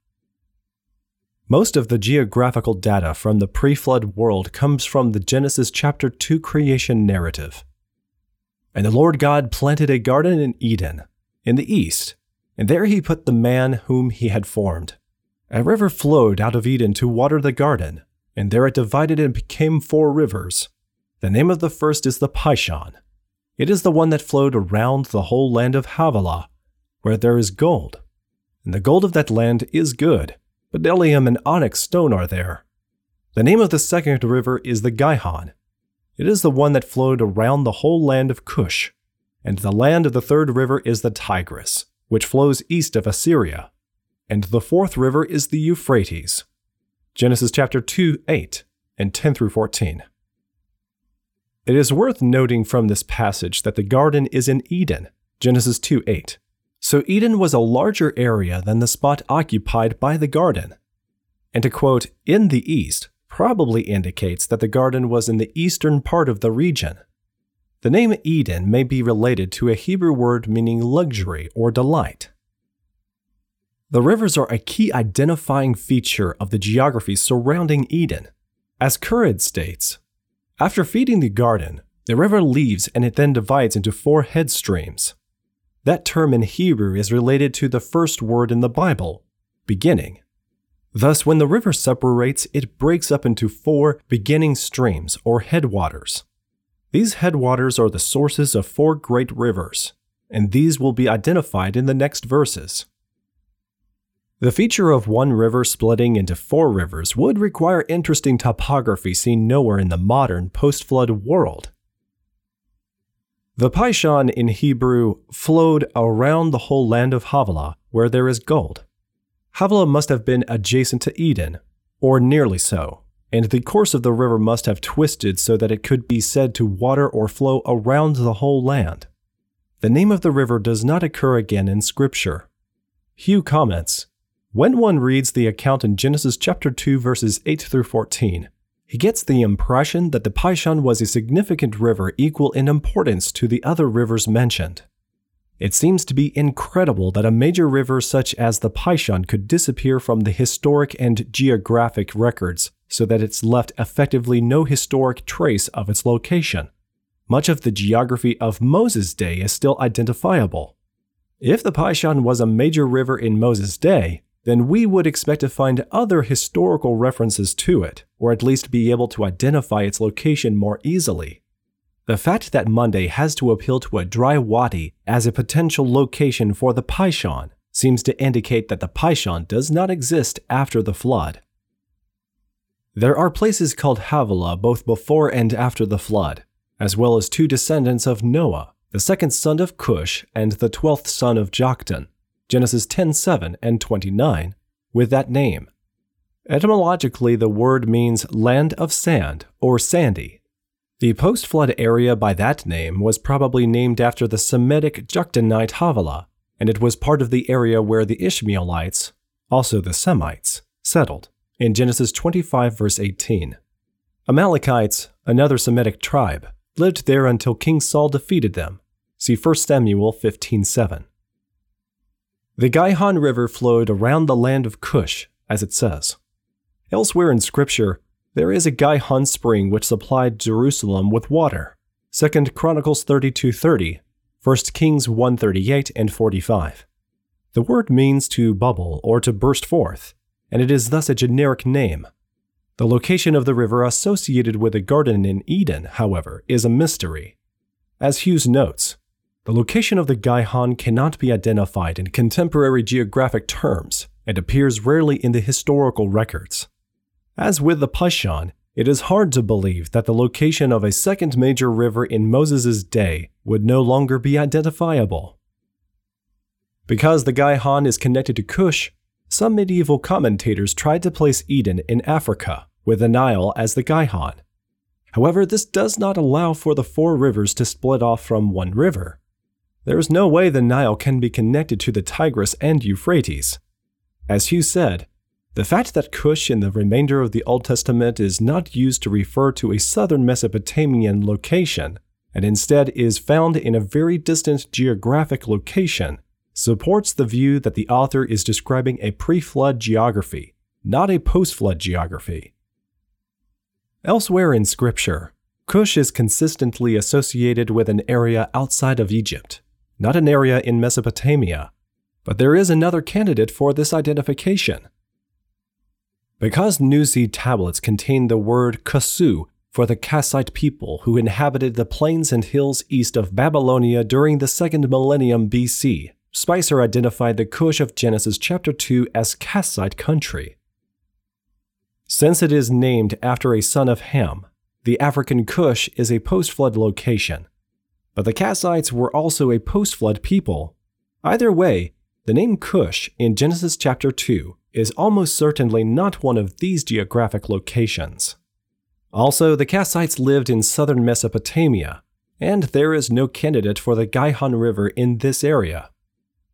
Most 1.52 1.76
of 1.76 1.88
the 1.88 1.98
geographical 1.98 2.74
data 2.74 3.12
from 3.12 3.40
the 3.40 3.48
pre 3.48 3.74
flood 3.74 4.14
world 4.14 4.52
comes 4.52 4.84
from 4.84 5.10
the 5.10 5.18
Genesis 5.18 5.68
chapter 5.72 6.08
2 6.08 6.38
creation 6.38 7.04
narrative. 7.04 7.64
And 8.72 8.86
the 8.86 8.92
Lord 8.92 9.18
God 9.18 9.50
planted 9.50 9.90
a 9.90 9.98
garden 9.98 10.38
in 10.38 10.54
Eden, 10.60 11.02
in 11.44 11.56
the 11.56 11.74
east, 11.74 12.14
and 12.56 12.68
there 12.68 12.84
he 12.84 13.00
put 13.00 13.26
the 13.26 13.32
man 13.32 13.80
whom 13.86 14.10
he 14.10 14.28
had 14.28 14.46
formed. 14.46 14.94
A 15.50 15.64
river 15.64 15.90
flowed 15.90 16.40
out 16.40 16.54
of 16.54 16.68
Eden 16.68 16.94
to 16.94 17.08
water 17.08 17.40
the 17.40 17.50
garden, 17.50 18.02
and 18.36 18.52
there 18.52 18.68
it 18.68 18.74
divided 18.74 19.18
and 19.18 19.34
became 19.34 19.80
four 19.80 20.12
rivers. 20.12 20.68
The 21.18 21.30
name 21.30 21.50
of 21.50 21.58
the 21.58 21.68
first 21.68 22.06
is 22.06 22.18
the 22.18 22.28
Pishon. 22.28 22.92
It 23.58 23.68
is 23.68 23.82
the 23.82 23.90
one 23.90 24.10
that 24.10 24.22
flowed 24.22 24.54
around 24.54 25.06
the 25.06 25.22
whole 25.22 25.52
land 25.52 25.74
of 25.74 25.86
Havilah, 25.86 26.48
where 27.02 27.16
there 27.16 27.38
is 27.38 27.50
gold. 27.50 27.98
And 28.64 28.72
the 28.72 28.78
gold 28.78 29.04
of 29.04 29.14
that 29.14 29.30
land 29.30 29.68
is 29.72 29.94
good, 29.94 30.36
bdellium 30.72 31.26
and 31.26 31.38
onyx 31.44 31.80
stone 31.80 32.12
are 32.12 32.26
there. 32.26 32.64
The 33.34 33.42
name 33.42 33.60
of 33.60 33.70
the 33.70 33.78
second 33.78 34.24
river 34.24 34.58
is 34.64 34.82
the 34.82 34.90
Gihon. 34.90 35.52
It 36.16 36.26
is 36.26 36.42
the 36.42 36.50
one 36.50 36.72
that 36.72 36.84
flowed 36.84 37.22
around 37.22 37.64
the 37.64 37.72
whole 37.72 38.04
land 38.04 38.30
of 38.30 38.44
Cush. 38.44 38.92
And 39.44 39.58
the 39.58 39.72
land 39.72 40.06
of 40.06 40.12
the 40.12 40.20
third 40.20 40.54
river 40.54 40.80
is 40.80 41.02
the 41.02 41.10
Tigris, 41.10 41.86
which 42.08 42.26
flows 42.26 42.62
east 42.68 42.94
of 42.94 43.06
Assyria. 43.06 43.70
And 44.28 44.44
the 44.44 44.60
fourth 44.60 44.96
river 44.96 45.24
is 45.24 45.48
the 45.48 45.58
Euphrates. 45.58 46.44
Genesis 47.14 47.50
chapter 47.50 47.80
2, 47.80 48.18
8, 48.28 48.64
and 48.98 49.14
10 49.14 49.34
through 49.34 49.50
14. 49.50 50.02
It 51.66 51.74
is 51.74 51.92
worth 51.92 52.20
noting 52.20 52.64
from 52.64 52.88
this 52.88 53.02
passage 53.02 53.62
that 53.62 53.76
the 53.76 53.82
garden 53.82 54.26
is 54.26 54.48
in 54.48 54.62
Eden, 54.66 55.08
Genesis 55.40 55.78
2, 55.78 56.02
8. 56.06 56.38
So 56.80 57.04
Eden 57.06 57.38
was 57.38 57.52
a 57.52 57.58
larger 57.58 58.12
area 58.16 58.62
than 58.64 58.78
the 58.78 58.86
spot 58.86 59.22
occupied 59.28 60.00
by 60.00 60.16
the 60.16 60.26
garden. 60.26 60.74
And 61.52 61.62
to 61.62 61.70
quote, 61.70 62.06
in 62.26 62.48
the 62.48 62.72
east, 62.72 63.10
probably 63.28 63.82
indicates 63.82 64.46
that 64.46 64.60
the 64.60 64.68
garden 64.68 65.08
was 65.08 65.28
in 65.28 65.36
the 65.36 65.52
eastern 65.54 66.00
part 66.00 66.28
of 66.28 66.40
the 66.40 66.50
region. 66.50 66.98
The 67.82 67.90
name 67.90 68.14
Eden 68.24 68.70
may 68.70 68.82
be 68.82 69.02
related 69.02 69.52
to 69.52 69.68
a 69.68 69.74
Hebrew 69.74 70.12
word 70.12 70.48
meaning 70.48 70.80
luxury 70.80 71.48
or 71.54 71.70
delight. 71.70 72.30
The 73.90 74.02
rivers 74.02 74.36
are 74.36 74.50
a 74.50 74.58
key 74.58 74.92
identifying 74.92 75.74
feature 75.74 76.36
of 76.38 76.50
the 76.50 76.58
geography 76.58 77.16
surrounding 77.16 77.86
Eden. 77.90 78.28
As 78.80 78.96
Currid 78.96 79.40
states, 79.40 79.98
after 80.58 80.84
feeding 80.84 81.20
the 81.20 81.30
garden, 81.30 81.80
the 82.06 82.16
river 82.16 82.42
leaves 82.42 82.88
and 82.94 83.04
it 83.04 83.16
then 83.16 83.32
divides 83.32 83.76
into 83.76 83.92
four 83.92 84.22
head 84.22 84.50
streams. 84.50 85.14
That 85.84 86.04
term 86.04 86.34
in 86.34 86.42
Hebrew 86.42 86.94
is 86.94 87.10
related 87.10 87.54
to 87.54 87.68
the 87.68 87.80
first 87.80 88.20
word 88.20 88.52
in 88.52 88.60
the 88.60 88.68
Bible, 88.68 89.24
beginning. 89.66 90.20
Thus, 90.92 91.24
when 91.24 91.38
the 91.38 91.46
river 91.46 91.72
separates, 91.72 92.46
it 92.52 92.76
breaks 92.76 93.10
up 93.10 93.24
into 93.24 93.48
four 93.48 94.00
beginning 94.08 94.56
streams 94.56 95.16
or 95.24 95.40
headwaters. 95.40 96.24
These 96.92 97.14
headwaters 97.14 97.78
are 97.78 97.88
the 97.88 97.98
sources 97.98 98.54
of 98.54 98.66
four 98.66 98.94
great 98.94 99.30
rivers, 99.30 99.94
and 100.28 100.50
these 100.50 100.78
will 100.78 100.92
be 100.92 101.08
identified 101.08 101.76
in 101.76 101.86
the 101.86 101.94
next 101.94 102.24
verses. 102.24 102.86
The 104.40 104.52
feature 104.52 104.90
of 104.90 105.06
one 105.06 105.32
river 105.32 105.64
splitting 105.64 106.16
into 106.16 106.34
four 106.34 106.72
rivers 106.72 107.14
would 107.14 107.38
require 107.38 107.84
interesting 107.88 108.36
topography 108.36 109.14
seen 109.14 109.46
nowhere 109.46 109.78
in 109.78 109.90
the 109.90 109.96
modern 109.96 110.50
post 110.50 110.84
flood 110.84 111.10
world. 111.10 111.70
The 113.60 113.70
Pishon 113.70 114.30
in 114.30 114.48
Hebrew 114.48 115.16
flowed 115.30 115.84
around 115.94 116.50
the 116.50 116.70
whole 116.70 116.88
land 116.88 117.12
of 117.12 117.24
Havilah, 117.24 117.76
where 117.90 118.08
there 118.08 118.26
is 118.26 118.38
gold. 118.38 118.86
Havilah 119.56 119.84
must 119.84 120.08
have 120.08 120.24
been 120.24 120.46
adjacent 120.48 121.02
to 121.02 121.20
Eden, 121.20 121.58
or 122.00 122.20
nearly 122.20 122.56
so, 122.56 123.02
and 123.30 123.44
the 123.44 123.60
course 123.60 123.92
of 123.92 124.02
the 124.02 124.14
river 124.14 124.38
must 124.38 124.64
have 124.64 124.80
twisted 124.80 125.38
so 125.38 125.58
that 125.58 125.70
it 125.70 125.82
could 125.82 126.08
be 126.08 126.22
said 126.22 126.54
to 126.54 126.64
water 126.64 127.06
or 127.06 127.28
flow 127.28 127.60
around 127.66 128.16
the 128.16 128.32
whole 128.40 128.64
land. 128.64 129.08
The 129.80 129.90
name 129.90 130.10
of 130.10 130.22
the 130.22 130.30
river 130.30 130.58
does 130.58 130.82
not 130.82 131.02
occur 131.02 131.36
again 131.36 131.68
in 131.68 131.82
Scripture. 131.82 132.48
Hughes 133.14 133.42
comments 133.44 134.06
When 134.52 134.78
one 134.78 135.00
reads 135.00 135.32
the 135.32 135.46
account 135.46 135.84
in 135.84 135.98
Genesis 135.98 136.38
chapter 136.38 136.70
2, 136.70 136.98
verses 136.98 137.42
8 137.44 137.60
through 137.60 137.84
14, 137.84 138.48
he 138.90 138.98
gets 138.98 139.22
the 139.22 139.40
impression 139.40 140.10
that 140.10 140.24
the 140.24 140.32
Pishon 140.32 140.82
was 140.82 141.00
a 141.00 141.06
significant 141.06 141.78
river 141.78 142.12
equal 142.18 142.50
in 142.50 142.66
importance 142.66 143.30
to 143.30 143.46
the 143.46 143.62
other 143.62 143.88
rivers 143.88 144.26
mentioned. 144.26 144.82
It 145.60 145.74
seems 145.74 146.04
to 146.06 146.12
be 146.12 146.36
incredible 146.36 147.12
that 147.12 147.24
a 147.24 147.30
major 147.30 147.68
river 147.68 148.00
such 148.00 148.34
as 148.34 148.58
the 148.58 148.68
Pishon 148.68 149.28
could 149.28 149.46
disappear 149.46 150.00
from 150.00 150.22
the 150.22 150.32
historic 150.32 150.96
and 150.98 151.32
geographic 151.32 152.10
records 152.16 152.72
so 152.88 153.06
that 153.06 153.22
it's 153.22 153.44
left 153.44 153.70
effectively 153.78 154.40
no 154.40 154.64
historic 154.64 155.24
trace 155.24 155.68
of 155.68 155.88
its 155.88 156.04
location. 156.04 156.68
Much 157.28 157.48
of 157.48 157.60
the 157.60 157.70
geography 157.70 158.40
of 158.40 158.60
Moses' 158.60 159.14
day 159.14 159.36
is 159.36 159.52
still 159.52 159.76
identifiable. 159.78 160.76
If 161.38 161.62
the 161.62 161.70
Pishon 161.70 162.24
was 162.24 162.40
a 162.40 162.44
major 162.44 162.88
river 162.88 163.16
in 163.16 163.38
Moses' 163.38 163.78
day, 163.78 164.24
then 164.44 164.68
we 164.68 164.86
would 164.86 165.06
expect 165.06 165.40
to 165.40 165.48
find 165.48 165.84
other 165.90 166.22
historical 166.22 166.96
references 166.96 167.54
to 167.54 167.82
it, 167.82 168.04
or 168.18 168.32
at 168.32 168.42
least 168.42 168.70
be 168.70 168.90
able 168.90 169.08
to 169.08 169.24
identify 169.24 169.82
its 169.82 170.00
location 170.00 170.56
more 170.56 170.80
easily. 170.82 171.42
The 172.06 172.16
fact 172.16 172.52
that 172.52 172.66
Munday 172.66 173.06
has 173.08 173.34
to 173.36 173.50
appeal 173.50 173.80
to 173.80 173.98
a 173.98 174.04
dry 174.04 174.38
wadi 174.38 174.94
as 175.06 175.26
a 175.26 175.32
potential 175.32 175.90
location 175.90 176.54
for 176.54 176.72
the 176.72 176.82
Pishon 176.82 177.50
seems 177.70 178.02
to 178.02 178.20
indicate 178.20 178.68
that 178.68 178.80
the 178.80 178.88
Pishon 178.88 179.46
does 179.46 179.70
not 179.70 179.90
exist 179.90 180.40
after 180.48 180.82
the 180.82 180.94
flood. 180.94 181.40
There 182.94 183.16
are 183.16 183.30
places 183.30 183.74
called 183.74 184.00
Havilah 184.00 184.56
both 184.56 184.84
before 184.84 185.28
and 185.32 185.54
after 185.54 185.86
the 185.86 185.98
flood, 185.98 186.42
as 186.80 186.96
well 186.96 187.16
as 187.16 187.28
two 187.28 187.46
descendants 187.46 188.06
of 188.06 188.24
Noah, 188.24 188.72
the 188.90 188.98
second 188.98 189.30
son 189.30 189.60
of 189.60 189.76
Cush 189.76 190.24
and 190.34 190.52
the 190.52 190.68
twelfth 190.68 191.06
son 191.06 191.38
of 191.38 191.52
Joktan, 191.52 192.08
Genesis 192.50 192.84
10:7 192.86 193.56
and 193.62 193.80
29, 193.80 194.54
with 194.92 195.08
that 195.08 195.30
name. 195.30 195.70
Etymologically, 196.46 197.36
the 197.36 197.48
word 197.48 197.88
means 197.88 198.30
land 198.30 198.74
of 198.74 198.92
sand 198.92 199.46
or 199.60 199.78
sandy, 199.78 200.40
the 201.00 201.14
post 201.14 201.46
flood 201.46 201.74
area 201.78 202.14
by 202.14 202.34
that 202.34 202.66
name 202.66 203.00
was 203.00 203.16
probably 203.16 203.66
named 203.66 204.02
after 204.02 204.28
the 204.28 204.36
Semitic 204.36 205.06
Joktanite 205.06 205.70
Havilah, 205.70 206.26
and 206.58 206.68
it 206.68 206.78
was 206.78 206.94
part 206.94 207.22
of 207.22 207.30
the 207.30 207.48
area 207.48 207.80
where 207.80 208.04
the 208.04 208.22
Ishmaelites, 208.22 209.14
also 209.50 209.80
the 209.80 209.94
Semites, 209.94 210.60
settled, 210.82 211.30
in 211.58 211.72
Genesis 211.72 212.12
25, 212.12 212.76
verse 212.76 212.98
18. 213.00 213.56
Amalekites, 214.28 215.08
another 215.24 215.56
Semitic 215.56 216.02
tribe, 216.02 216.48
lived 216.76 217.06
there 217.06 217.24
until 217.24 217.54
King 217.54 217.80
Saul 217.80 218.10
defeated 218.10 218.52
them. 218.52 218.80
See 219.16 219.36
1 219.36 219.54
Samuel 219.54 220.12
15:7. 220.12 221.04
The 222.60 222.68
Gihon 222.68 223.18
River 223.18 223.48
flowed 223.48 223.88
around 223.88 224.26
the 224.26 224.36
land 224.36 224.66
of 224.66 224.82
Cush, 224.82 225.28
as 225.48 225.62
it 225.62 225.72
says. 225.72 226.18
Elsewhere 226.92 227.32
in 227.32 227.40
Scripture, 227.40 228.02
there 228.34 228.52
is 228.52 228.66
a 228.66 228.70
Gihon 228.70 229.24
spring 229.24 229.70
which 229.70 229.86
supplied 229.86 230.38
Jerusalem 230.38 231.08
with 231.10 231.30
water. 231.30 231.78
2 232.12 232.52
Chronicles 232.54 233.02
32:30, 233.02 234.00
1 234.44 234.56
Kings 234.74 235.08
138 235.08 235.90
and 235.96 236.12
45. 236.12 236.84
The 237.54 237.62
word 237.62 237.88
means 237.88 238.28
to 238.28 238.54
bubble 238.54 239.00
or 239.02 239.22
to 239.22 239.32
burst 239.32 239.64
forth, 239.64 240.12
and 240.50 240.60
it 240.60 240.70
is 240.70 240.90
thus 240.90 241.08
a 241.08 241.14
generic 241.14 241.64
name. 241.64 242.06
The 242.76 242.86
location 242.86 243.34
of 243.34 243.46
the 243.46 243.54
river 243.54 243.82
associated 243.84 244.56
with 244.56 244.74
the 244.74 244.82
garden 244.82 245.24
in 245.24 245.42
Eden, 245.46 245.84
however, 245.84 246.44
is 246.46 246.66
a 246.66 246.68
mystery. 246.68 247.38
As 247.98 248.26
Hughes 248.26 248.46
notes, 248.46 248.98
the 249.44 249.52
location 249.52 249.98
of 249.98 250.06
the 250.06 250.16
Gihon 250.16 250.76
cannot 250.76 251.18
be 251.18 251.32
identified 251.32 251.98
in 251.98 252.08
contemporary 252.08 252.82
geographic 252.82 253.48
terms 253.48 254.06
and 254.26 254.36
appears 254.36 254.84
rarely 254.84 255.16
in 255.16 255.32
the 255.32 255.40
historical 255.40 256.08
records. 256.08 256.68
As 257.38 257.60
with 257.60 257.80
the 257.80 257.88
Pishon, 257.88 258.52
it 258.76 258.86
is 258.86 259.02
hard 259.02 259.32
to 259.32 259.42
believe 259.42 259.92
that 259.92 260.04
the 260.04 260.14
location 260.14 260.72
of 260.72 260.84
a 260.84 260.92
second 260.92 261.38
major 261.38 261.70
river 261.70 262.04
in 262.04 262.30
Moses' 262.30 262.84
day 262.84 263.30
would 263.44 263.64
no 263.64 263.80
longer 263.80 264.18
be 264.18 264.38
identifiable. 264.38 265.38
Because 266.86 267.24
the 267.24 267.32
Gihon 267.32 267.86
is 267.86 267.96
connected 267.96 268.36
to 268.36 268.42
Cush, 268.42 268.92
some 269.28 269.54
medieval 269.54 269.98
commentators 269.98 270.74
tried 270.74 271.02
to 271.04 271.10
place 271.10 271.44
Eden 271.48 271.80
in 271.88 272.00
Africa, 272.02 272.66
with 272.84 272.98
the 272.98 273.08
Nile 273.08 273.52
as 273.56 273.74
the 273.74 273.82
Gihon. 273.82 274.34
However, 275.12 275.46
this 275.46 275.64
does 275.64 275.98
not 275.98 276.16
allow 276.16 276.52
for 276.52 276.74
the 276.74 276.84
four 276.84 277.16
rivers 277.16 277.54
to 277.54 277.64
split 277.64 278.02
off 278.02 278.22
from 278.22 278.52
one 278.52 278.72
river. 278.72 279.20
There 279.84 279.98
is 279.98 280.10
no 280.10 280.28
way 280.28 280.50
the 280.50 280.60
Nile 280.60 280.96
can 280.96 281.20
be 281.20 281.30
connected 281.30 281.80
to 281.80 281.92
the 281.92 282.02
Tigris 282.02 282.54
and 282.60 282.84
Euphrates. 282.84 283.58
As 284.28 284.48
Hughes 284.48 284.70
said, 284.70 285.06
the 285.54 285.64
fact 285.64 285.94
that 285.94 286.12
Cush 286.12 286.50
in 286.50 286.60
the 286.60 286.70
remainder 286.70 287.20
of 287.20 287.32
the 287.32 287.42
Old 287.44 287.64
Testament 287.64 288.20
is 288.20 288.40
not 288.40 288.76
used 288.76 289.02
to 289.02 289.10
refer 289.10 289.50
to 289.52 289.72
a 289.72 289.78
southern 289.78 290.24
Mesopotamian 290.24 291.26
location, 291.26 291.98
and 292.34 292.44
instead 292.44 292.90
is 292.90 293.18
found 293.18 293.56
in 293.56 293.74
a 293.74 293.80
very 293.80 294.18
distant 294.18 294.70
geographic 294.70 295.48
location, 295.48 296.18
supports 296.52 297.12
the 297.12 297.24
view 297.24 297.58
that 297.58 297.74
the 297.74 297.88
author 297.88 298.24
is 298.24 298.44
describing 298.44 298.98
a 299.00 299.10
pre 299.12 299.40
flood 299.40 299.80
geography, 299.80 300.54
not 300.84 301.10
a 301.10 301.18
post 301.18 301.54
flood 301.54 301.78
geography. 301.78 302.54
Elsewhere 304.04 304.52
in 304.52 304.64
Scripture, 304.64 305.32
Cush 305.66 305.96
is 305.96 306.10
consistently 306.10 306.96
associated 306.96 307.70
with 307.70 307.88
an 307.88 308.02
area 308.08 308.50
outside 308.54 309.00
of 309.00 309.10
Egypt, 309.10 309.62
not 310.00 310.16
an 310.16 310.28
area 310.28 310.60
in 310.60 310.80
Mesopotamia, 310.80 311.70
but 312.24 312.38
there 312.38 312.56
is 312.56 312.70
another 312.70 313.02
candidate 313.02 313.50
for 313.50 313.72
this 313.72 313.92
identification. 313.92 314.88
Because 316.38 316.78
Nuzi 316.78 317.28
tablets 317.30 317.80
contain 317.80 318.28
the 318.28 318.38
word 318.38 318.82
Kasu 318.84 319.44
for 319.70 319.84
the 319.84 319.96
Kassite 319.96 320.54
people 320.54 321.02
who 321.04 321.18
inhabited 321.18 321.74
the 321.74 321.84
plains 321.84 322.32
and 322.32 322.44
hills 322.44 322.82
east 322.88 323.16
of 323.16 323.36
Babylonia 323.36 324.02
during 324.02 324.38
the 324.38 324.48
second 324.48 324.88
millennium 324.88 325.48
BC, 325.50 326.12
Speiser 326.34 326.82
identified 326.82 327.36
the 327.36 327.44
Cush 327.44 327.78
of 327.78 327.94
Genesis 327.94 328.38
chapter 328.38 328.72
2 328.72 329.08
as 329.14 329.34
Kassite 329.34 329.96
country. 329.96 330.56
Since 332.08 332.42
it 332.42 332.50
is 332.50 332.70
named 332.70 333.18
after 333.22 333.54
a 333.54 333.60
son 333.60 333.88
of 333.88 334.00
Ham, 334.00 334.46
the 334.84 334.98
African 334.98 335.44
Cush 335.44 335.88
is 335.96 336.10
a 336.10 336.20
post 336.20 336.50
flood 336.50 336.76
location. 336.76 337.46
But 338.14 338.24
the 338.24 338.34
Kassites 338.34 338.92
were 338.92 339.14
also 339.14 339.50
a 339.50 339.58
post 339.58 339.94
flood 339.96 340.22
people. 340.22 340.76
Either 341.22 341.52
way, 341.52 341.94
the 342.26 342.34
name 342.34 342.56
Cush 342.56 343.10
in 343.18 343.36
Genesis 343.36 343.76
chapter 343.76 344.10
2 344.10 344.56
is 344.72 344.90
almost 344.92 345.36
certainly 345.36 345.84
not 345.84 346.22
one 346.22 346.36
of 346.36 346.58
these 346.58 346.84
geographic 346.84 347.48
locations. 347.48 348.36
Also, 349.12 349.56
the 349.56 349.66
Kassites 349.66 350.18
lived 350.18 350.48
in 350.48 350.62
southern 350.62 351.04
Mesopotamia, 351.04 352.02
and 352.38 352.64
there 352.64 352.94
is 352.94 353.10
no 353.10 353.26
candidate 353.26 353.78
for 353.78 353.94
the 353.94 354.06
Gihon 354.06 354.54
River 354.54 354.88
in 354.88 355.18
this 355.18 355.42
area. 355.42 355.90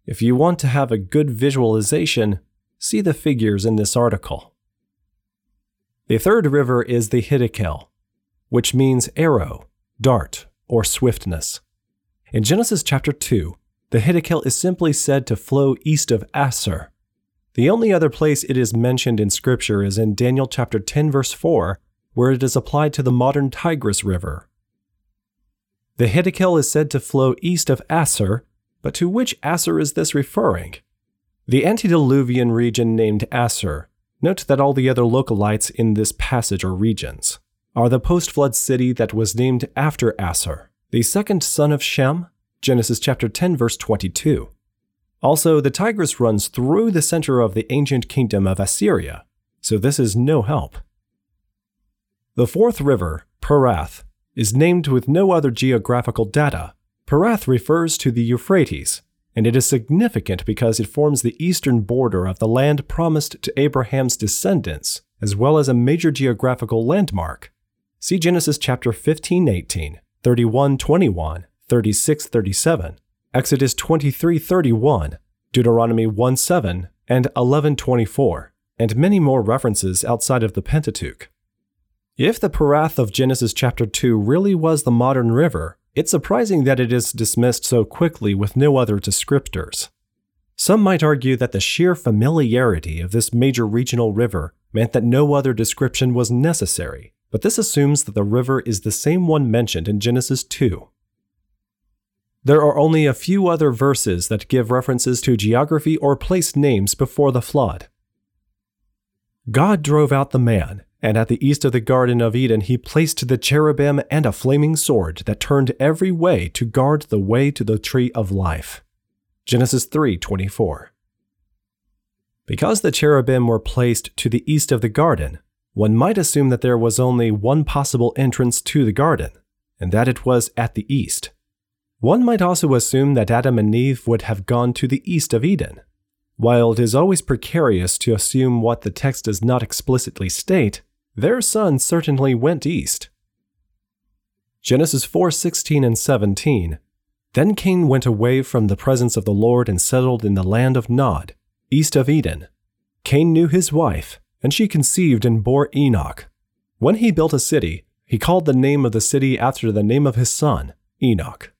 If 0.07 0.23
you 0.23 0.35
want 0.35 0.59
to 0.61 0.69
have 0.69 0.91
a 0.91 0.99
good 0.99 1.31
visualization, 1.31 2.41
see 2.79 3.01
the 3.01 3.15
figures 3.15 3.67
in 3.67 3.77
this 3.77 3.97
article. 3.97 4.55
The 6.07 6.19
third 6.19 6.47
river 6.47 6.83
is 6.83 7.09
the 7.09 7.23
Hiddekel, 7.23 7.89
which 8.49 8.73
means 8.73 9.09
arrow, 9.17 9.67
dart, 10.01 10.47
or 10.69 10.85
swiftness. 10.85 11.61
In 12.33 12.43
Genesis 12.43 12.83
chapter 12.83 13.13
2, 13.13 13.57
the 13.91 13.99
Hiddekel 13.99 14.45
is 14.47 14.59
simply 14.59 14.93
said 14.93 15.27
to 15.27 15.37
flow 15.37 15.77
east 15.85 16.11
of 16.11 16.25
Asshur, 16.33 16.89
the 17.57 17.71
only 17.71 17.91
other 17.91 18.11
place 18.11 18.45
it 18.45 18.59
is 18.59 18.77
mentioned 18.77 19.19
in 19.19 19.31
Scripture 19.31 19.83
is 19.83 19.97
in 19.97 20.15
Daniel 20.15 20.47
chapter 20.47 20.79
10, 20.79 21.11
verse 21.11 21.33
4, 21.33 21.81
where 22.13 22.33
it 22.33 22.43
is 22.43 22.55
applied 22.55 22.93
to 22.93 23.03
the 23.03 23.11
modern 23.11 23.51
Tigris 23.51 24.05
River. 24.05 24.47
The 25.97 26.07
Hiddekel 26.07 26.59
is 26.59 26.71
said 26.71 26.91
to 26.91 27.01
flow 27.01 27.35
east 27.41 27.71
of 27.71 27.81
Asshur, 27.89 28.43
but 28.83 28.93
to 28.97 29.09
which 29.09 29.41
Asshur 29.41 29.81
is 29.81 29.95
this 29.95 30.15
referring? 30.15 30.75
The 31.49 31.65
antediluvian 31.65 32.53
region 32.53 32.95
named 32.95 33.25
Asshur. 33.33 33.87
Note 34.21 34.45
that 34.49 34.61
all 34.61 34.75
the 34.75 34.91
other 34.91 35.05
localites 35.05 35.71
in 35.71 35.95
this 35.95 36.13
passage 36.13 36.63
are 36.63 36.75
regions 36.75 37.39
are 37.76 37.90
the 37.90 38.00
post 38.00 38.30
flood 38.33 38.56
city 38.56 38.90
that 38.95 39.12
was 39.12 39.35
named 39.35 39.68
after 39.76 40.14
Asshur, 40.18 40.68
the 40.92 41.02
second 41.02 41.42
son 41.42 41.71
of 41.71 41.83
Shem, 41.83 42.26
Genesis 42.62 42.99
chapter 42.99 43.28
10, 43.28 43.54
verse 43.54 43.76
22. 43.76 44.49
Also, 45.23 45.61
the 45.61 45.71
Tigris 45.71 46.18
runs 46.18 46.49
through 46.49 46.90
the 46.90 47.02
center 47.02 47.38
of 47.38 47.52
the 47.52 47.71
ancient 47.71 48.09
kingdom 48.09 48.47
of 48.47 48.59
Assyria, 48.59 49.26
so 49.61 49.76
this 49.76 49.99
is 49.99 50.16
no 50.16 50.40
help. 50.40 50.78
The 52.35 52.47
fourth 52.47 52.80
river, 52.80 53.26
Perath, 53.42 54.04
is 54.35 54.56
named 54.56 54.88
with 54.88 55.06
no 55.06 55.33
other 55.33 55.50
geographical 55.50 56.25
data. 56.25 56.73
Perath 57.06 57.47
refers 57.47 57.99
to 57.99 58.11
the 58.11 58.23
Euphrates, 58.23 59.02
and 59.35 59.47
it 59.47 59.54
is 59.54 59.66
significant 59.66 60.47
because 60.47 60.80
it 60.80 60.88
forms 60.88 61.21
the 61.21 61.37
eastern 61.45 61.80
border 61.80 62.25
of 62.25 62.38
the 62.38 62.49
land 62.49 62.88
promised 62.88 63.42
to 63.42 63.61
Abraham's 63.61 64.16
descendants, 64.16 65.02
as 65.21 65.37
well 65.37 65.59
as 65.59 65.68
a 65.68 65.75
major 65.75 66.11
geographical 66.11 66.87
landmark. 66.87 67.52
See 67.99 68.19
Genesis 68.19 68.59
chapter 68.59 68.93
15 68.93 69.49
18, 69.49 70.00
31 70.23 70.79
21, 70.79 71.47
36 71.69 72.26
37, 72.26 72.99
Exodus 73.33 73.75
23:31, 73.75 75.19
Deuteronomy 75.53 76.07
1 76.07 76.37
7, 76.37 76.88
and 77.09 77.29
11:24, 77.35 78.53
and 78.79 78.97
many 78.97 79.19
more 79.19 79.43
references 79.43 80.05
outside 80.05 80.43
of 80.43 80.53
the 80.53 80.62
Pentateuch. 80.62 81.31
If 82.19 82.38
the 82.38 82.50
Perath 82.50 82.99
of 82.99 83.12
Genesis 83.12 83.53
chapter 83.53 83.87
2 83.87 84.17
really 84.19 84.55
was 84.55 84.83
the 84.83 84.91
modern 84.91 85.33
river, 85.33 85.79
it's 85.95 86.11
surprising 86.11 86.65
that 86.65 86.81
it 86.81 86.93
is 86.93 87.12
dismissed 87.12 87.65
so 87.65 87.85
quickly 87.85 88.35
with 88.35 88.57
no 88.57 88.76
other 88.76 88.99
descriptors. 88.99 89.88
Some 90.55 90.83
might 90.83 91.03
argue 91.03 91.37
that 91.37 91.53
the 91.53 91.61
sheer 91.61 91.95
familiarity 91.95 93.00
of 93.00 93.12
this 93.12 93.33
major 93.33 93.67
regional 93.67 94.12
river 94.12 94.55
meant 94.73 94.93
that 94.93 95.05
no 95.05 95.33
other 95.33 95.53
description 95.53 96.15
was 96.15 96.31
necessary, 96.31 97.12
but 97.37 97.43
this 97.43 97.59
assumes 97.59 98.05
that 98.05 98.14
the 98.14 98.25
river 98.25 98.61
is 98.61 98.81
the 98.81 98.90
same 98.90 99.26
one 99.26 99.50
mentioned 99.50 99.88
in 99.88 100.00
Genesis 100.00 100.43
2. 100.43 100.88
There 102.43 102.62
are 102.62 102.78
only 102.78 103.05
a 103.05 103.12
few 103.12 103.47
other 103.47 103.73
verses 103.73 104.28
that 104.28 104.49
give 104.49 104.71
references 104.71 105.21
to 105.21 105.37
geography 105.37 105.99
or 105.99 106.16
place 106.16 106.57
names 106.57 106.95
before 106.95 107.33
the 107.33 107.43
flood. 107.43 107.88
God 109.50 109.83
drove 109.83 110.12
out 110.12 110.31
the 110.31 110.38
man, 110.38 110.85
and 111.02 111.19
at 111.19 111.28
the 111.28 111.47
east 111.47 111.66
of 111.66 111.73
the 111.73 111.81
Garden 111.81 112.23
of 112.23 112.35
Eden 112.35 112.62
he 112.62 112.78
placed 112.78 113.28
the 113.28 113.37
cherubim 113.37 114.00
and 114.11 114.25
a 114.25 114.33
flaming 114.33 114.75
sword 114.75 115.21
that 115.26 115.38
turned 115.38 115.73
every 115.78 116.11
way 116.11 116.49
to 116.49 116.64
guard 116.64 117.02
the 117.02 117.21
way 117.21 117.50
to 117.50 117.64
the 117.64 117.78
tree 117.78 118.11
of 118.12 118.33
life. 118.33 118.83
Genesis 119.45 119.85
3:24. 119.85 120.93
Because 122.47 122.81
the 122.81 122.90
cherubim 122.90 123.47
were 123.47 123.61
placed 123.61 124.16
to 124.16 124.31
the 124.31 124.43
east 124.50 124.73
of 124.73 124.81
the 124.81 124.88
garden, 124.88 125.40
one 125.76 125.95
might 125.95 126.16
assume 126.16 126.49
that 126.49 126.62
there 126.62 126.78
was 126.78 126.99
only 126.99 127.30
one 127.30 127.62
possible 127.62 128.14
entrance 128.16 128.62
to 128.62 128.83
the 128.87 128.92
garden, 128.92 129.30
and 129.78 129.92
that 129.92 130.09
it 130.09 130.25
was 130.25 130.49
at 130.56 130.75
the 130.75 130.87
east. 130.88 131.33
One 132.00 132.25
might 132.25 132.40
also 132.40 132.73
assume 132.73 133.12
that 133.12 133.30
Adam 133.30 133.59
and 133.59 133.75
Eve 133.75 134.09
would 134.09 134.23
have 134.23 134.47
gone 134.47 134.73
to 134.73 134.88
the 134.88 135.02
east 135.04 135.35
of 135.35 135.45
Eden. 135.45 135.83
While 136.37 136.73
it 136.73 136.78
is 136.78 136.95
always 136.95 137.21
precarious 137.21 137.99
to 137.99 138.14
assume 138.14 138.62
what 138.62 138.80
the 138.80 138.90
text 138.90 139.26
does 139.26 139.45
not 139.45 139.62
explicitly 139.62 140.30
state, 140.30 140.80
their 141.14 141.42
son 141.42 141.78
certainly 141.78 142.35
went 142.35 142.64
east. 142.64 143.11
Genesis 144.62 145.04
4:16 145.04 145.85
and 145.85 145.99
17. 145.99 146.78
Then 147.35 147.54
Cain 147.54 147.87
went 147.87 148.06
away 148.06 148.40
from 148.40 148.68
the 148.68 148.78
presence 148.78 149.14
of 149.14 149.26
the 149.26 149.40
Lord 149.47 149.68
and 149.68 149.78
settled 149.78 150.25
in 150.25 150.33
the 150.33 150.42
land 150.42 150.78
of 150.78 150.88
Nod, 150.88 151.35
east 151.71 151.97
of 151.97 152.09
Eden. 152.09 152.49
Cain 153.04 153.35
knew 153.35 153.47
his 153.47 153.75
wife, 153.75 154.21
and 154.43 154.52
she 154.52 154.69
conceived 154.69 155.25
and 155.25 155.43
bore 155.43 155.69
Enoch. 155.75 156.28
When 156.78 156.97
he 156.97 157.11
built 157.11 157.33
a 157.33 157.38
city, 157.38 157.85
he 158.05 158.19
called 158.19 158.45
the 158.45 158.52
name 158.52 158.85
of 158.85 158.93
the 158.93 159.00
city 159.00 159.38
after 159.38 159.73
the 159.73 159.83
name 159.83 160.07
of 160.07 160.14
his 160.14 160.33
son, 160.33 160.75
Enoch. 161.02 161.52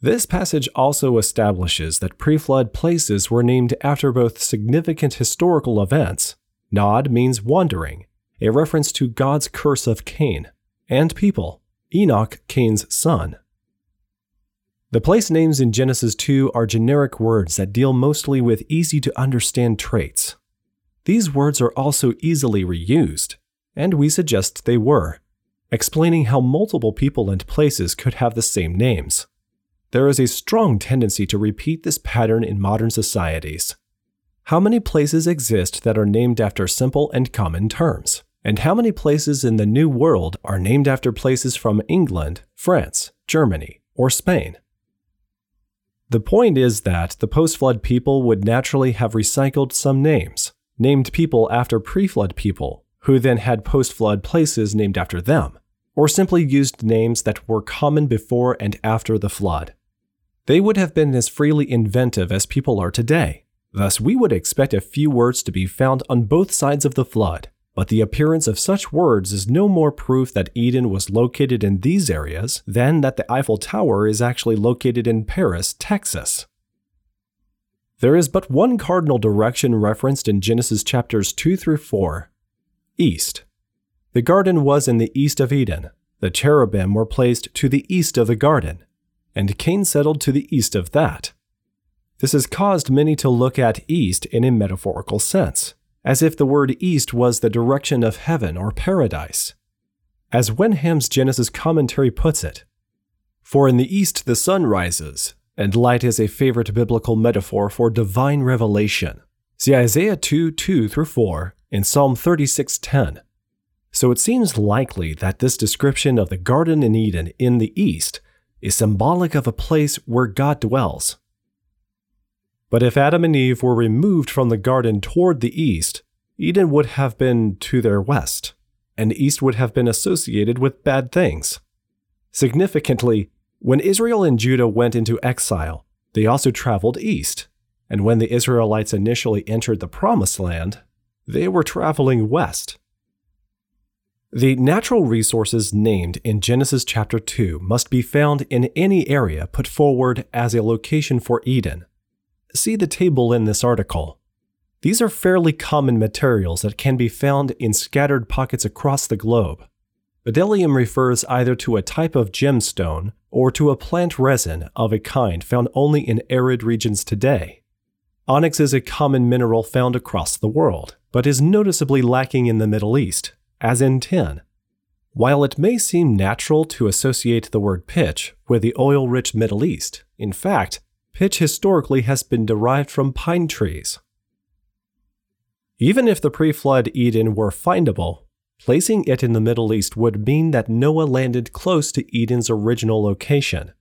This 0.00 0.26
passage 0.26 0.68
also 0.74 1.16
establishes 1.18 2.00
that 2.00 2.18
pre 2.18 2.36
flood 2.36 2.72
places 2.72 3.30
were 3.30 3.42
named 3.42 3.74
after 3.82 4.12
both 4.12 4.42
significant 4.42 5.14
historical 5.14 5.80
events. 5.80 6.36
Nod 6.70 7.10
means 7.10 7.42
wandering, 7.42 8.06
a 8.40 8.50
reference 8.50 8.90
to 8.92 9.08
God's 9.08 9.46
curse 9.46 9.86
of 9.86 10.04
Cain, 10.04 10.50
and 10.88 11.14
people, 11.14 11.62
Enoch, 11.94 12.40
Cain's 12.48 12.92
son. 12.92 13.36
The 14.90 15.00
place 15.00 15.30
names 15.30 15.60
in 15.60 15.72
Genesis 15.72 16.14
2 16.14 16.50
are 16.52 16.66
generic 16.66 17.20
words 17.20 17.56
that 17.56 17.72
deal 17.72 17.92
mostly 17.92 18.40
with 18.40 18.64
easy 18.68 19.00
to 19.00 19.20
understand 19.20 19.78
traits. 19.78 20.36
These 21.04 21.34
words 21.34 21.60
are 21.60 21.72
also 21.72 22.12
easily 22.20 22.64
reused, 22.64 23.36
and 23.74 23.94
we 23.94 24.08
suggest 24.08 24.64
they 24.64 24.78
were, 24.78 25.18
explaining 25.70 26.26
how 26.26 26.40
multiple 26.40 26.92
people 26.92 27.30
and 27.30 27.46
places 27.46 27.94
could 27.94 28.14
have 28.14 28.34
the 28.34 28.42
same 28.42 28.76
names. 28.76 29.26
There 29.90 30.08
is 30.08 30.20
a 30.20 30.26
strong 30.26 30.78
tendency 30.78 31.26
to 31.26 31.38
repeat 31.38 31.82
this 31.82 31.98
pattern 31.98 32.44
in 32.44 32.60
modern 32.60 32.90
societies. 32.90 33.76
How 34.44 34.60
many 34.60 34.80
places 34.80 35.26
exist 35.26 35.82
that 35.84 35.98
are 35.98 36.06
named 36.06 36.40
after 36.40 36.66
simple 36.66 37.10
and 37.12 37.32
common 37.32 37.68
terms? 37.68 38.22
And 38.44 38.60
how 38.60 38.74
many 38.74 38.90
places 38.90 39.44
in 39.44 39.56
the 39.56 39.66
New 39.66 39.88
World 39.88 40.36
are 40.44 40.58
named 40.58 40.88
after 40.88 41.12
places 41.12 41.54
from 41.54 41.82
England, 41.88 42.42
France, 42.56 43.12
Germany, 43.26 43.80
or 43.94 44.10
Spain? 44.10 44.56
The 46.10 46.20
point 46.20 46.58
is 46.58 46.80
that 46.80 47.16
the 47.20 47.28
post 47.28 47.56
flood 47.56 47.82
people 47.82 48.22
would 48.24 48.44
naturally 48.44 48.92
have 48.92 49.12
recycled 49.12 49.72
some 49.72 50.02
names, 50.02 50.52
named 50.78 51.12
people 51.12 51.50
after 51.52 51.80
pre 51.80 52.06
flood 52.06 52.36
people, 52.36 52.84
who 53.00 53.18
then 53.18 53.38
had 53.38 53.64
post 53.64 53.92
flood 53.92 54.22
places 54.22 54.74
named 54.74 54.96
after 54.96 55.20
them, 55.20 55.58
or 55.94 56.08
simply 56.08 56.44
used 56.44 56.82
names 56.82 57.22
that 57.22 57.48
were 57.48 57.62
common 57.62 58.06
before 58.06 58.56
and 58.60 58.78
after 58.82 59.18
the 59.18 59.30
flood. 59.30 59.74
They 60.46 60.60
would 60.60 60.76
have 60.76 60.94
been 60.94 61.14
as 61.14 61.28
freely 61.28 61.70
inventive 61.70 62.32
as 62.32 62.46
people 62.46 62.80
are 62.80 62.90
today. 62.90 63.44
Thus, 63.72 64.00
we 64.00 64.16
would 64.16 64.32
expect 64.32 64.74
a 64.74 64.80
few 64.80 65.10
words 65.10 65.42
to 65.44 65.52
be 65.52 65.66
found 65.66 66.02
on 66.08 66.24
both 66.24 66.52
sides 66.52 66.84
of 66.84 66.94
the 66.94 67.04
flood. 67.04 67.48
But 67.74 67.88
the 67.88 68.02
appearance 68.02 68.46
of 68.46 68.58
such 68.58 68.92
words 68.92 69.32
is 69.32 69.48
no 69.48 69.66
more 69.66 69.90
proof 69.90 70.34
that 70.34 70.50
Eden 70.54 70.90
was 70.90 71.08
located 71.08 71.64
in 71.64 71.80
these 71.80 72.10
areas 72.10 72.62
than 72.66 73.00
that 73.00 73.16
the 73.16 73.30
Eiffel 73.32 73.56
Tower 73.56 74.06
is 74.06 74.20
actually 74.20 74.56
located 74.56 75.06
in 75.06 75.24
Paris, 75.24 75.74
Texas. 75.78 76.46
There 78.02 78.16
is 78.16 78.28
but 78.28 78.50
one 78.50 78.78
cardinal 78.78 79.18
direction 79.18 79.76
referenced 79.76 80.26
in 80.26 80.40
Genesis 80.40 80.82
chapters 80.82 81.32
2 81.32 81.56
through 81.56 81.76
4 81.76 82.32
east. 82.98 83.44
The 84.12 84.20
garden 84.20 84.64
was 84.64 84.88
in 84.88 84.98
the 84.98 85.12
east 85.14 85.38
of 85.38 85.52
Eden. 85.52 85.88
The 86.18 86.28
cherubim 86.28 86.94
were 86.94 87.06
placed 87.06 87.54
to 87.54 87.68
the 87.68 87.86
east 87.88 88.18
of 88.18 88.26
the 88.26 88.34
garden, 88.34 88.84
and 89.36 89.56
Cain 89.56 89.84
settled 89.84 90.20
to 90.22 90.32
the 90.32 90.48
east 90.50 90.74
of 90.74 90.90
that. 90.90 91.32
This 92.18 92.32
has 92.32 92.48
caused 92.48 92.90
many 92.90 93.14
to 93.14 93.28
look 93.28 93.56
at 93.56 93.88
east 93.88 94.26
in 94.26 94.42
a 94.42 94.50
metaphorical 94.50 95.20
sense, 95.20 95.74
as 96.04 96.22
if 96.22 96.36
the 96.36 96.44
word 96.44 96.76
east 96.80 97.14
was 97.14 97.38
the 97.38 97.48
direction 97.48 98.02
of 98.02 98.16
heaven 98.16 98.56
or 98.56 98.72
paradise. 98.72 99.54
As 100.32 100.50
Wenham's 100.50 101.08
Genesis 101.08 101.48
commentary 101.48 102.10
puts 102.10 102.42
it, 102.42 102.64
For 103.44 103.68
in 103.68 103.76
the 103.76 103.96
east 103.96 104.26
the 104.26 104.34
sun 104.34 104.66
rises, 104.66 105.34
and 105.56 105.76
light 105.76 106.02
is 106.02 106.18
a 106.18 106.26
favorite 106.26 106.72
biblical 106.74 107.16
metaphor 107.16 107.68
for 107.68 107.90
divine 107.90 108.42
revelation. 108.42 109.20
See 109.56 109.74
Isaiah 109.74 110.16
2 110.16 110.50
2 110.50 110.88
through 110.88 111.04
4 111.04 111.54
and 111.70 111.86
Psalm 111.86 112.16
36 112.16 112.78
10. 112.78 113.20
So 113.90 114.10
it 114.10 114.18
seems 114.18 114.56
likely 114.56 115.12
that 115.14 115.38
this 115.38 115.56
description 115.56 116.18
of 116.18 116.30
the 116.30 116.38
Garden 116.38 116.82
in 116.82 116.94
Eden 116.94 117.30
in 117.38 117.58
the 117.58 117.72
east 117.80 118.20
is 118.62 118.74
symbolic 118.74 119.34
of 119.34 119.46
a 119.46 119.52
place 119.52 119.96
where 120.06 120.26
God 120.26 120.60
dwells. 120.60 121.18
But 122.70 122.82
if 122.82 122.96
Adam 122.96 123.22
and 123.22 123.36
Eve 123.36 123.62
were 123.62 123.74
removed 123.74 124.30
from 124.30 124.48
the 124.48 124.56
garden 124.56 125.02
toward 125.02 125.40
the 125.40 125.60
east, 125.60 126.02
Eden 126.38 126.70
would 126.70 126.86
have 126.86 127.18
been 127.18 127.56
to 127.56 127.82
their 127.82 128.00
west, 128.00 128.54
and 128.96 129.12
east 129.12 129.42
would 129.42 129.56
have 129.56 129.74
been 129.74 129.86
associated 129.86 130.58
with 130.58 130.82
bad 130.82 131.12
things. 131.12 131.60
Significantly, 132.30 133.30
when 133.64 133.78
Israel 133.78 134.24
and 134.24 134.40
Judah 134.40 134.66
went 134.66 134.96
into 134.96 135.20
exile, 135.22 135.86
they 136.14 136.26
also 136.26 136.50
traveled 136.50 136.98
east, 136.98 137.46
and 137.88 138.04
when 138.04 138.18
the 138.18 138.32
Israelites 138.32 138.92
initially 138.92 139.48
entered 139.48 139.78
the 139.78 139.86
Promised 139.86 140.40
Land, 140.40 140.80
they 141.28 141.46
were 141.46 141.62
traveling 141.62 142.28
west. 142.28 142.78
The 144.32 144.56
natural 144.56 145.04
resources 145.04 145.72
named 145.72 146.18
in 146.24 146.40
Genesis 146.40 146.84
chapter 146.84 147.20
2 147.20 147.60
must 147.60 147.88
be 147.88 148.02
found 148.02 148.42
in 148.50 148.64
any 148.74 149.08
area 149.08 149.46
put 149.46 149.68
forward 149.68 150.24
as 150.34 150.56
a 150.56 150.62
location 150.62 151.20
for 151.20 151.40
Eden. 151.44 151.84
See 152.54 152.74
the 152.74 152.88
table 152.88 153.32
in 153.32 153.44
this 153.44 153.62
article. 153.62 154.18
These 154.80 155.00
are 155.00 155.08
fairly 155.08 155.52
common 155.52 156.00
materials 156.00 156.62
that 156.62 156.76
can 156.76 156.96
be 156.96 157.08
found 157.08 157.52
in 157.60 157.72
scattered 157.72 158.28
pockets 158.28 158.64
across 158.64 159.06
the 159.06 159.16
globe. 159.16 159.64
Bdellium 160.24 160.76
refers 160.76 161.24
either 161.24 161.56
to 161.56 161.76
a 161.76 161.82
type 161.82 162.14
of 162.14 162.30
gemstone 162.30 163.12
or 163.30 163.50
to 163.50 163.70
a 163.70 163.76
plant 163.76 164.18
resin 164.18 164.68
of 164.76 164.92
a 164.92 165.00
kind 165.00 165.42
found 165.42 165.68
only 165.74 166.00
in 166.00 166.22
arid 166.30 166.62
regions 166.62 167.02
today. 167.04 167.62
Onyx 168.28 168.60
is 168.60 168.72
a 168.72 168.80
common 168.80 169.28
mineral 169.28 169.64
found 169.64 169.96
across 169.96 170.36
the 170.36 170.46
world, 170.46 170.96
but 171.10 171.26
is 171.26 171.40
noticeably 171.40 172.02
lacking 172.02 172.46
in 172.46 172.58
the 172.58 172.68
Middle 172.68 172.96
East, 172.96 173.32
as 173.60 173.82
in 173.82 173.98
tin. 173.98 174.40
While 175.10 175.42
it 175.42 175.58
may 175.58 175.76
seem 175.76 176.16
natural 176.16 176.64
to 176.66 176.86
associate 176.86 177.50
the 177.50 177.60
word 177.60 177.88
pitch 177.88 178.34
with 178.48 178.62
the 178.62 178.74
oil 178.78 179.08
rich 179.08 179.34
Middle 179.34 179.64
East, 179.64 180.04
in 180.18 180.32
fact, 180.32 180.80
pitch 181.12 181.38
historically 181.38 182.02
has 182.02 182.22
been 182.22 182.46
derived 182.46 182.90
from 182.90 183.12
pine 183.12 183.48
trees. 183.48 183.98
Even 185.78 186.06
if 186.06 186.20
the 186.20 186.30
pre 186.30 186.52
flood 186.52 186.90
Eden 186.94 187.34
were 187.34 187.50
findable, 187.50 188.20
Placing 188.64 189.04
it 189.06 189.24
in 189.24 189.32
the 189.32 189.40
Middle 189.40 189.72
East 189.72 189.96
would 189.96 190.24
mean 190.24 190.52
that 190.52 190.68
Noah 190.68 191.02
landed 191.02 191.52
close 191.52 191.90
to 191.92 192.16
Eden's 192.16 192.48
original 192.48 193.02
location. 193.02 193.72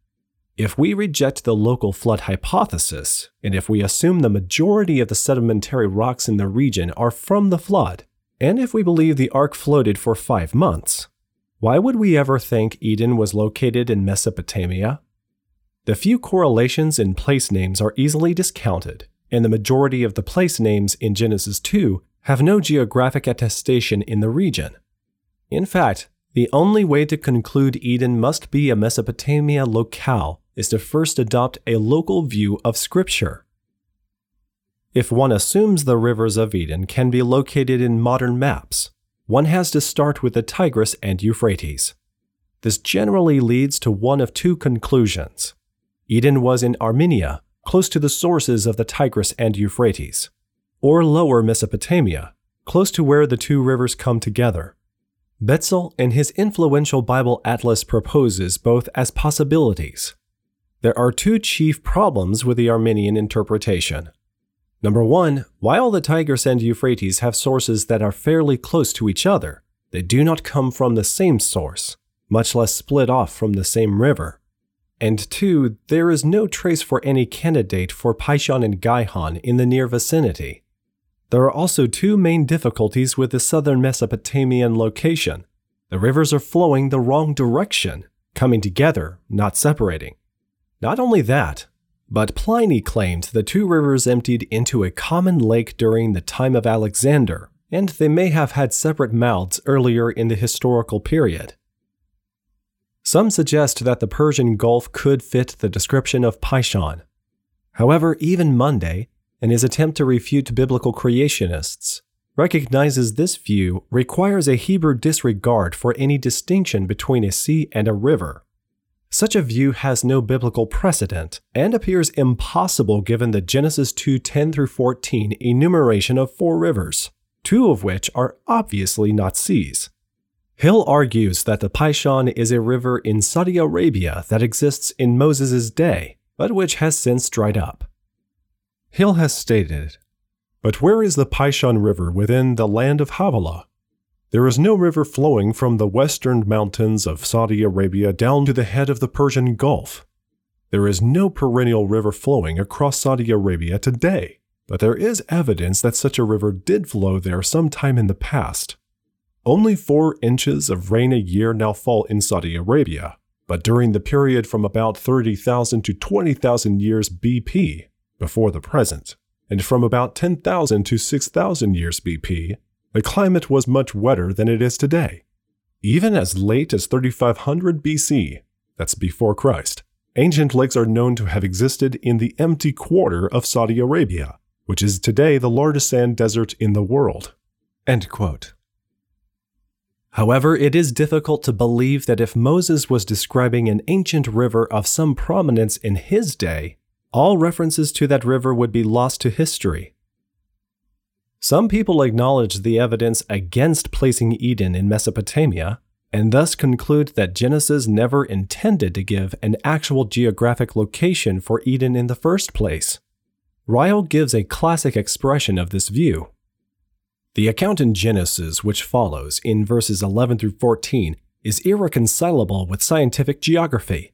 If 0.57 0.75
we 0.75 0.95
reject 0.95 1.43
the 1.43 1.55
local 1.55 1.93
flood 1.93 2.21
hypothesis, 2.21 3.29
and 3.43 3.53
if 3.53 3.69
we 3.69 3.83
assume 3.83 4.21
the 4.21 4.29
majority 4.29 4.99
of 4.99 5.07
the 5.07 5.15
sedimentary 5.15 5.85
rocks 5.85 6.27
in 6.27 6.37
the 6.37 6.47
region 6.47 6.89
are 6.91 7.11
from 7.11 7.51
the 7.51 7.59
flood, 7.59 8.05
and 8.39 8.57
if 8.57 8.73
we 8.73 8.81
believe 8.81 9.17
the 9.17 9.29
ark 9.29 9.53
floated 9.53 9.99
for 9.99 10.15
five 10.15 10.55
months, 10.55 11.07
why 11.59 11.77
would 11.77 11.95
we 11.95 12.17
ever 12.17 12.39
think 12.39 12.75
Eden 12.81 13.17
was 13.17 13.35
located 13.35 13.91
in 13.91 14.03
Mesopotamia? 14.03 14.99
The 15.85 15.95
few 15.95 16.17
correlations 16.17 16.97
in 16.97 17.13
place 17.13 17.51
names 17.51 17.81
are 17.81 17.93
easily 17.95 18.33
discounted, 18.33 19.07
and 19.29 19.45
the 19.45 19.49
majority 19.49 20.03
of 20.03 20.15
the 20.15 20.23
place 20.23 20.59
names 20.59 20.95
in 20.95 21.13
Genesis 21.13 21.59
2 21.59 22.01
have 22.23 22.41
no 22.41 22.59
geographic 22.59 23.25
attestation 23.25 24.01
in 24.03 24.19
the 24.19 24.29
region. 24.29 24.75
In 25.49 25.65
fact, 25.65 26.07
the 26.33 26.49
only 26.53 26.83
way 26.83 27.05
to 27.05 27.17
conclude 27.17 27.83
Eden 27.83 28.19
must 28.19 28.51
be 28.51 28.69
a 28.69 28.75
Mesopotamia 28.75 29.65
locale 29.65 30.39
is 30.55 30.69
to 30.69 30.79
first 30.79 31.17
adopt 31.17 31.57
a 31.65 31.77
local 31.77 32.23
view 32.23 32.59
of 32.63 32.77
Scripture. 32.77 33.45
If 34.93 35.11
one 35.11 35.31
assumes 35.31 35.85
the 35.85 35.97
rivers 35.97 36.37
of 36.37 36.53
Eden 36.53 36.85
can 36.85 37.09
be 37.09 37.21
located 37.21 37.81
in 37.81 37.99
modern 37.99 38.37
maps, 38.37 38.91
one 39.25 39.45
has 39.45 39.71
to 39.71 39.81
start 39.81 40.21
with 40.21 40.33
the 40.33 40.43
Tigris 40.43 40.95
and 41.01 41.23
Euphrates. 41.23 41.95
This 42.61 42.77
generally 42.77 43.39
leads 43.39 43.79
to 43.79 43.89
one 43.89 44.21
of 44.21 44.33
two 44.33 44.55
conclusions. 44.55 45.55
Eden 46.07 46.41
was 46.41 46.61
in 46.61 46.77
Armenia, 46.79 47.41
close 47.65 47.89
to 47.89 47.99
the 47.99 48.09
sources 48.09 48.67
of 48.67 48.77
the 48.77 48.85
Tigris 48.85 49.33
and 49.39 49.57
Euphrates 49.57 50.29
or 50.81 51.05
lower 51.05 51.41
Mesopotamia, 51.41 52.33
close 52.65 52.91
to 52.91 53.03
where 53.03 53.25
the 53.25 53.37
two 53.37 53.61
rivers 53.61 53.95
come 53.95 54.19
together. 54.19 54.75
Beitzel 55.41 55.93
and 55.97 56.13
his 56.13 56.31
influential 56.31 57.01
Bible 57.01 57.41
atlas 57.43 57.83
proposes 57.83 58.57
both 58.57 58.89
as 58.93 59.09
possibilities. 59.09 60.15
There 60.81 60.97
are 60.97 61.11
two 61.11 61.39
chief 61.39 61.83
problems 61.83 62.43
with 62.43 62.57
the 62.57 62.69
Armenian 62.69 63.17
interpretation. 63.17 64.09
Number 64.83 65.03
one, 65.03 65.45
while 65.59 65.91
the 65.91 66.01
Tigris 66.01 66.45
and 66.45 66.61
Euphrates 66.61 67.19
have 67.19 67.35
sources 67.35 67.85
that 67.85 68.01
are 68.01 68.11
fairly 68.11 68.57
close 68.57 68.91
to 68.93 69.09
each 69.09 69.25
other, 69.25 69.63
they 69.91 70.01
do 70.01 70.23
not 70.23 70.43
come 70.43 70.71
from 70.71 70.95
the 70.95 71.03
same 71.03 71.39
source, 71.39 71.97
much 72.29 72.55
less 72.55 72.73
split 72.73 73.09
off 73.09 73.31
from 73.31 73.53
the 73.53 73.63
same 73.63 74.01
river. 74.01 74.39
And 74.99 75.29
two, 75.29 75.77
there 75.87 76.11
is 76.11 76.23
no 76.23 76.47
trace 76.47 76.81
for 76.81 77.01
any 77.03 77.25
candidate 77.25 77.91
for 77.91 78.15
Pishon 78.15 78.63
and 78.63 78.81
Gihon 78.81 79.37
in 79.37 79.57
the 79.57 79.65
near 79.65 79.87
vicinity. 79.87 80.60
There 81.31 81.43
are 81.43 81.51
also 81.51 81.87
two 81.87 82.17
main 82.17 82.45
difficulties 82.45 83.17
with 83.17 83.31
the 83.31 83.39
southern 83.39 83.81
Mesopotamian 83.81 84.77
location. 84.77 85.45
The 85.89 85.97
rivers 85.97 86.33
are 86.33 86.39
flowing 86.39 86.89
the 86.89 86.99
wrong 86.99 87.33
direction, 87.33 88.03
coming 88.35 88.59
together, 88.59 89.19
not 89.29 89.55
separating. 89.55 90.15
Not 90.81 90.99
only 90.99 91.21
that, 91.21 91.67
but 92.09 92.35
Pliny 92.35 92.81
claimed 92.81 93.25
the 93.25 93.43
two 93.43 93.65
rivers 93.65 94.07
emptied 94.07 94.45
into 94.51 94.83
a 94.83 94.91
common 94.91 95.37
lake 95.39 95.77
during 95.77 96.11
the 96.11 96.19
time 96.19 96.53
of 96.53 96.67
Alexander, 96.67 97.49
and 97.71 97.87
they 97.89 98.09
may 98.09 98.27
have 98.27 98.51
had 98.51 98.73
separate 98.73 99.13
mouths 99.13 99.61
earlier 99.65 100.11
in 100.11 100.27
the 100.27 100.35
historical 100.35 100.99
period. 100.99 101.53
Some 103.03 103.29
suggest 103.29 103.85
that 103.85 104.01
the 104.01 104.07
Persian 104.07 104.57
Gulf 104.57 104.91
could 104.91 105.23
fit 105.23 105.55
the 105.59 105.69
description 105.69 106.25
of 106.25 106.41
Pishon. 106.41 107.03
However, 107.73 108.17
even 108.19 108.57
Munday, 108.57 109.07
in 109.41 109.49
his 109.49 109.63
attempt 109.63 109.97
to 109.97 110.05
refute 110.05 110.55
biblical 110.55 110.93
creationists, 110.93 112.01
recognizes 112.35 113.15
this 113.15 113.35
view 113.35 113.83
requires 113.89 114.47
a 114.47 114.55
Hebrew 114.55 114.95
disregard 114.95 115.75
for 115.75 115.95
any 115.97 116.17
distinction 116.17 116.87
between 116.87 117.23
a 117.23 117.31
sea 117.31 117.67
and 117.71 117.87
a 117.87 117.93
river. 117.93 118.45
Such 119.09 119.35
a 119.35 119.41
view 119.41 119.73
has 119.73 120.05
no 120.05 120.21
biblical 120.21 120.65
precedent 120.65 121.41
and 121.53 121.73
appears 121.73 122.09
impossible 122.11 123.01
given 123.01 123.31
the 123.31 123.41
Genesis 123.41 123.91
2 123.91 124.19
10 124.19 124.53
through 124.53 124.67
14 124.67 125.35
enumeration 125.41 126.17
of 126.17 126.33
four 126.33 126.57
rivers, 126.57 127.11
two 127.43 127.69
of 127.69 127.83
which 127.83 128.09
are 128.15 128.37
obviously 128.47 129.11
not 129.11 129.35
seas. 129.35 129.89
Hill 130.55 130.85
argues 130.87 131.43
that 131.43 131.59
the 131.59 131.69
Pishon 131.69 132.31
is 132.37 132.51
a 132.51 132.61
river 132.61 132.99
in 132.99 133.21
Saudi 133.21 133.57
Arabia 133.57 134.23
that 134.29 134.43
exists 134.43 134.91
in 134.91 135.17
Moses' 135.17 135.71
day, 135.71 136.17
but 136.37 136.51
which 136.51 136.75
has 136.75 136.97
since 136.97 137.29
dried 137.29 137.57
up. 137.57 137.90
Hill 138.91 139.13
has 139.13 139.33
stated, 139.33 139.97
But 140.61 140.81
where 140.81 141.01
is 141.01 141.15
the 141.15 141.25
Pishon 141.25 141.81
River 141.81 142.11
within 142.11 142.55
the 142.55 142.67
land 142.67 142.99
of 142.99 143.11
Havilah? 143.11 143.65
There 144.31 144.45
is 144.47 144.59
no 144.59 144.75
river 144.75 145.05
flowing 145.05 145.53
from 145.53 145.77
the 145.77 145.87
western 145.87 146.43
mountains 146.45 147.07
of 147.07 147.25
Saudi 147.25 147.63
Arabia 147.63 148.11
down 148.11 148.45
to 148.45 148.53
the 148.53 148.65
head 148.65 148.89
of 148.89 148.99
the 148.99 149.07
Persian 149.07 149.55
Gulf. 149.55 150.05
There 150.71 150.89
is 150.89 151.01
no 151.01 151.29
perennial 151.29 151.87
river 151.87 152.11
flowing 152.11 152.59
across 152.59 152.99
Saudi 152.99 153.31
Arabia 153.31 153.79
today, 153.79 154.39
but 154.67 154.81
there 154.81 154.95
is 154.95 155.23
evidence 155.29 155.81
that 155.81 155.95
such 155.95 156.19
a 156.19 156.25
river 156.25 156.51
did 156.51 156.89
flow 156.89 157.17
there 157.17 157.41
sometime 157.41 157.97
in 157.97 158.07
the 158.07 158.13
past. 158.13 158.75
Only 159.45 159.75
four 159.75 160.17
inches 160.21 160.69
of 160.69 160.91
rain 160.91 161.13
a 161.13 161.17
year 161.17 161.53
now 161.53 161.71
fall 161.71 162.03
in 162.05 162.19
Saudi 162.19 162.57
Arabia, 162.57 163.17
but 163.47 163.63
during 163.63 163.93
the 163.93 164.01
period 164.01 164.47
from 164.47 164.65
about 164.65 164.97
30,000 164.97 165.81
to 165.85 165.93
20,000 165.93 166.81
years 166.81 167.09
BP, 167.09 167.87
before 168.21 168.51
the 168.51 168.61
present, 168.61 169.15
and 169.49 169.65
from 169.65 169.83
about 169.83 170.15
10,000 170.15 170.85
to 170.85 170.97
6,000 170.99 171.73
years 171.73 171.99
BP, 171.99 172.55
the 172.93 173.01
climate 173.01 173.49
was 173.49 173.67
much 173.67 173.95
wetter 173.95 174.31
than 174.31 174.47
it 174.47 174.61
is 174.61 174.77
today. 174.77 175.23
Even 175.81 176.15
as 176.15 176.37
late 176.37 176.71
as 176.71 176.85
3500 176.85 177.81
BC, 177.81 178.43
that's 178.77 178.93
before 178.93 179.33
Christ, 179.33 179.81
ancient 180.15 180.53
lakes 180.53 180.77
are 180.77 180.85
known 180.85 181.15
to 181.15 181.25
have 181.25 181.43
existed 181.43 181.95
in 182.03 182.19
the 182.19 182.35
empty 182.37 182.71
quarter 182.71 183.27
of 183.27 183.43
Saudi 183.43 183.79
Arabia, 183.79 184.37
which 184.65 184.83
is 184.83 184.99
today 184.99 185.39
the 185.39 185.49
largest 185.49 185.89
sand 185.89 186.15
desert 186.15 186.53
in 186.59 186.73
the 186.73 186.83
world. 186.83 187.33
However, 190.11 190.55
it 190.55 190.75
is 190.75 190.91
difficult 190.91 191.41
to 191.43 191.53
believe 191.53 192.05
that 192.05 192.21
if 192.21 192.35
Moses 192.35 192.87
was 192.87 193.03
describing 193.03 193.67
an 193.67 193.81
ancient 193.87 194.27
river 194.27 194.71
of 194.71 194.85
some 194.85 195.15
prominence 195.15 195.77
in 195.77 195.95
his 195.95 196.35
day, 196.35 196.77
all 197.11 197.37
references 197.37 197.91
to 197.91 198.07
that 198.07 198.23
river 198.23 198.53
would 198.53 198.71
be 198.71 198.83
lost 198.83 199.21
to 199.21 199.29
history. 199.29 199.93
Some 201.39 201.67
people 201.67 202.01
acknowledge 202.01 202.61
the 202.61 202.79
evidence 202.79 203.23
against 203.29 203.91
placing 203.91 204.33
Eden 204.33 204.75
in 204.75 204.87
Mesopotamia, 204.87 205.79
and 206.13 206.31
thus 206.31 206.55
conclude 206.55 207.09
that 207.15 207.33
Genesis 207.33 207.87
never 207.87 208.23
intended 208.23 208.93
to 208.95 209.03
give 209.03 209.33
an 209.41 209.55
actual 209.63 210.05
geographic 210.05 210.75
location 210.75 211.39
for 211.39 211.61
Eden 211.65 211.95
in 211.95 212.07
the 212.07 212.15
first 212.15 212.53
place. 212.53 212.99
Ryle 213.65 214.03
gives 214.03 214.33
a 214.33 214.43
classic 214.43 214.95
expression 214.95 215.57
of 215.57 215.69
this 215.69 215.89
view. 215.89 216.29
The 217.35 217.47
account 217.47 217.79
in 217.79 217.93
Genesis, 217.93 218.63
which 218.63 218.83
follows 218.83 219.39
in 219.43 219.65
verses 219.65 220.03
11 220.03 220.39
through 220.39 220.57
14, 220.59 221.15
is 221.43 221.59
irreconcilable 221.59 222.67
with 222.67 222.83
scientific 222.83 223.41
geography. 223.41 224.11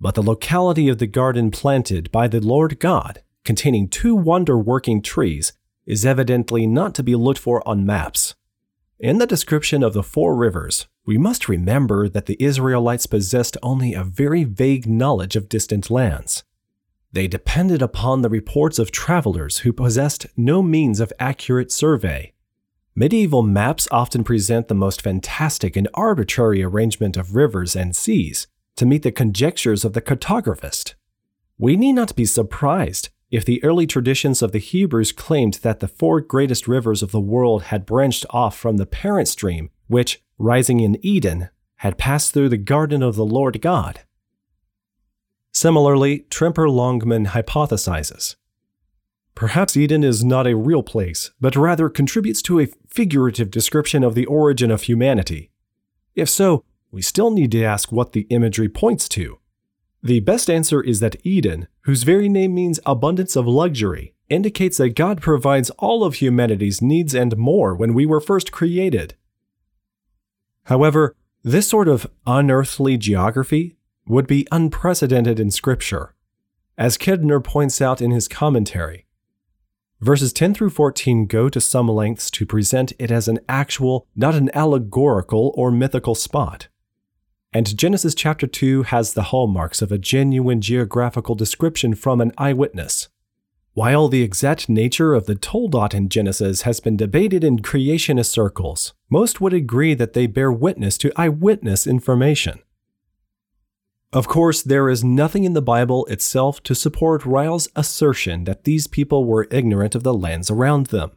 But 0.00 0.14
the 0.14 0.22
locality 0.22 0.88
of 0.88 0.98
the 0.98 1.06
garden 1.06 1.50
planted 1.50 2.10
by 2.10 2.28
the 2.28 2.40
Lord 2.40 2.78
God, 2.80 3.22
containing 3.44 3.88
two 3.88 4.14
wonder 4.14 4.58
working 4.58 5.02
trees, 5.02 5.52
is 5.86 6.04
evidently 6.04 6.66
not 6.66 6.94
to 6.94 7.02
be 7.02 7.14
looked 7.14 7.38
for 7.38 7.66
on 7.68 7.86
maps. 7.86 8.34
In 8.98 9.18
the 9.18 9.26
description 9.26 9.82
of 9.82 9.92
the 9.92 10.02
four 10.02 10.34
rivers, 10.34 10.86
we 11.04 11.18
must 11.18 11.48
remember 11.48 12.08
that 12.08 12.26
the 12.26 12.42
Israelites 12.42 13.06
possessed 13.06 13.56
only 13.62 13.92
a 13.92 14.04
very 14.04 14.44
vague 14.44 14.86
knowledge 14.86 15.36
of 15.36 15.48
distant 15.48 15.90
lands. 15.90 16.42
They 17.12 17.28
depended 17.28 17.82
upon 17.82 18.22
the 18.22 18.28
reports 18.28 18.78
of 18.78 18.90
travelers 18.90 19.58
who 19.58 19.72
possessed 19.72 20.26
no 20.36 20.62
means 20.62 21.00
of 21.00 21.12
accurate 21.20 21.70
survey. 21.70 22.32
Medieval 22.96 23.42
maps 23.42 23.86
often 23.90 24.24
present 24.24 24.68
the 24.68 24.74
most 24.74 25.02
fantastic 25.02 25.76
and 25.76 25.88
arbitrary 25.94 26.62
arrangement 26.62 27.16
of 27.16 27.36
rivers 27.36 27.76
and 27.76 27.94
seas 27.94 28.46
to 28.76 28.86
meet 28.86 29.02
the 29.02 29.12
conjectures 29.12 29.84
of 29.84 29.92
the 29.92 30.02
cartographist. 30.02 30.94
We 31.58 31.76
need 31.76 31.92
not 31.92 32.16
be 32.16 32.24
surprised 32.24 33.10
if 33.30 33.44
the 33.44 33.62
early 33.64 33.86
traditions 33.86 34.42
of 34.42 34.52
the 34.52 34.58
Hebrews 34.58 35.12
claimed 35.12 35.54
that 35.62 35.80
the 35.80 35.88
four 35.88 36.20
greatest 36.20 36.68
rivers 36.68 37.02
of 37.02 37.10
the 37.10 37.20
world 37.20 37.64
had 37.64 37.86
branched 37.86 38.26
off 38.30 38.56
from 38.56 38.76
the 38.76 38.86
parent 38.86 39.28
stream, 39.28 39.70
which, 39.86 40.22
rising 40.38 40.80
in 40.80 41.04
Eden, 41.04 41.48
had 41.76 41.98
passed 41.98 42.32
through 42.32 42.48
the 42.48 42.56
garden 42.56 43.02
of 43.02 43.16
the 43.16 43.24
Lord 43.24 43.60
God. 43.60 44.00
Similarly, 45.52 46.26
Tremper 46.30 46.68
Longman 46.68 47.26
hypothesizes 47.26 48.36
Perhaps 49.34 49.76
Eden 49.76 50.04
is 50.04 50.24
not 50.24 50.46
a 50.46 50.56
real 50.56 50.82
place, 50.82 51.32
but 51.40 51.56
rather 51.56 51.88
contributes 51.88 52.40
to 52.42 52.60
a 52.60 52.68
figurative 52.88 53.50
description 53.50 54.04
of 54.04 54.14
the 54.14 54.26
origin 54.26 54.70
of 54.70 54.82
humanity. 54.82 55.50
If 56.14 56.28
so, 56.28 56.64
we 56.94 57.02
still 57.02 57.32
need 57.32 57.50
to 57.50 57.64
ask 57.64 57.90
what 57.90 58.12
the 58.12 58.24
imagery 58.30 58.68
points 58.68 59.08
to. 59.08 59.40
The 60.00 60.20
best 60.20 60.48
answer 60.48 60.80
is 60.80 61.00
that 61.00 61.16
Eden, 61.26 61.66
whose 61.82 62.04
very 62.04 62.28
name 62.28 62.54
means 62.54 62.78
abundance 62.86 63.34
of 63.34 63.48
luxury, 63.48 64.14
indicates 64.28 64.76
that 64.76 64.94
God 64.94 65.20
provides 65.20 65.70
all 65.70 66.04
of 66.04 66.14
humanity's 66.14 66.80
needs 66.80 67.12
and 67.12 67.36
more 67.36 67.74
when 67.74 67.94
we 67.94 68.06
were 68.06 68.20
first 68.20 68.52
created. 68.52 69.16
However, 70.66 71.16
this 71.42 71.66
sort 71.66 71.88
of 71.88 72.06
unearthly 72.28 72.96
geography 72.96 73.76
would 74.06 74.28
be 74.28 74.46
unprecedented 74.52 75.40
in 75.40 75.50
Scripture. 75.50 76.14
As 76.78 76.96
Kidner 76.96 77.42
points 77.42 77.82
out 77.82 78.00
in 78.00 78.12
his 78.12 78.28
commentary, 78.28 79.06
verses 80.00 80.32
10 80.32 80.54
through 80.54 80.70
14 80.70 81.26
go 81.26 81.48
to 81.48 81.60
some 81.60 81.88
lengths 81.88 82.30
to 82.30 82.46
present 82.46 82.92
it 83.00 83.10
as 83.10 83.26
an 83.26 83.40
actual, 83.48 84.06
not 84.14 84.36
an 84.36 84.48
allegorical 84.54 85.52
or 85.56 85.72
mythical 85.72 86.14
spot. 86.14 86.68
And 87.56 87.78
Genesis 87.78 88.16
chapter 88.16 88.48
2 88.48 88.82
has 88.82 89.14
the 89.14 89.30
hallmarks 89.30 89.80
of 89.80 89.92
a 89.92 89.98
genuine 89.98 90.60
geographical 90.60 91.36
description 91.36 91.94
from 91.94 92.20
an 92.20 92.32
eyewitness. 92.36 93.08
While 93.74 94.08
the 94.08 94.22
exact 94.22 94.68
nature 94.68 95.14
of 95.14 95.26
the 95.26 95.36
toldot 95.36 95.94
in 95.94 96.08
Genesis 96.08 96.62
has 96.62 96.80
been 96.80 96.96
debated 96.96 97.44
in 97.44 97.60
creationist 97.60 98.26
circles, 98.26 98.92
most 99.08 99.40
would 99.40 99.52
agree 99.52 99.94
that 99.94 100.14
they 100.14 100.26
bear 100.26 100.50
witness 100.50 100.98
to 100.98 101.12
eyewitness 101.14 101.86
information. 101.86 102.58
Of 104.12 104.26
course, 104.26 104.60
there 104.60 104.88
is 104.88 105.04
nothing 105.04 105.44
in 105.44 105.54
the 105.54 105.62
Bible 105.62 106.06
itself 106.06 106.60
to 106.64 106.74
support 106.74 107.24
Ryle's 107.24 107.68
assertion 107.76 108.44
that 108.44 108.64
these 108.64 108.88
people 108.88 109.24
were 109.24 109.46
ignorant 109.52 109.94
of 109.94 110.02
the 110.02 110.14
lands 110.14 110.50
around 110.50 110.86
them. 110.86 111.12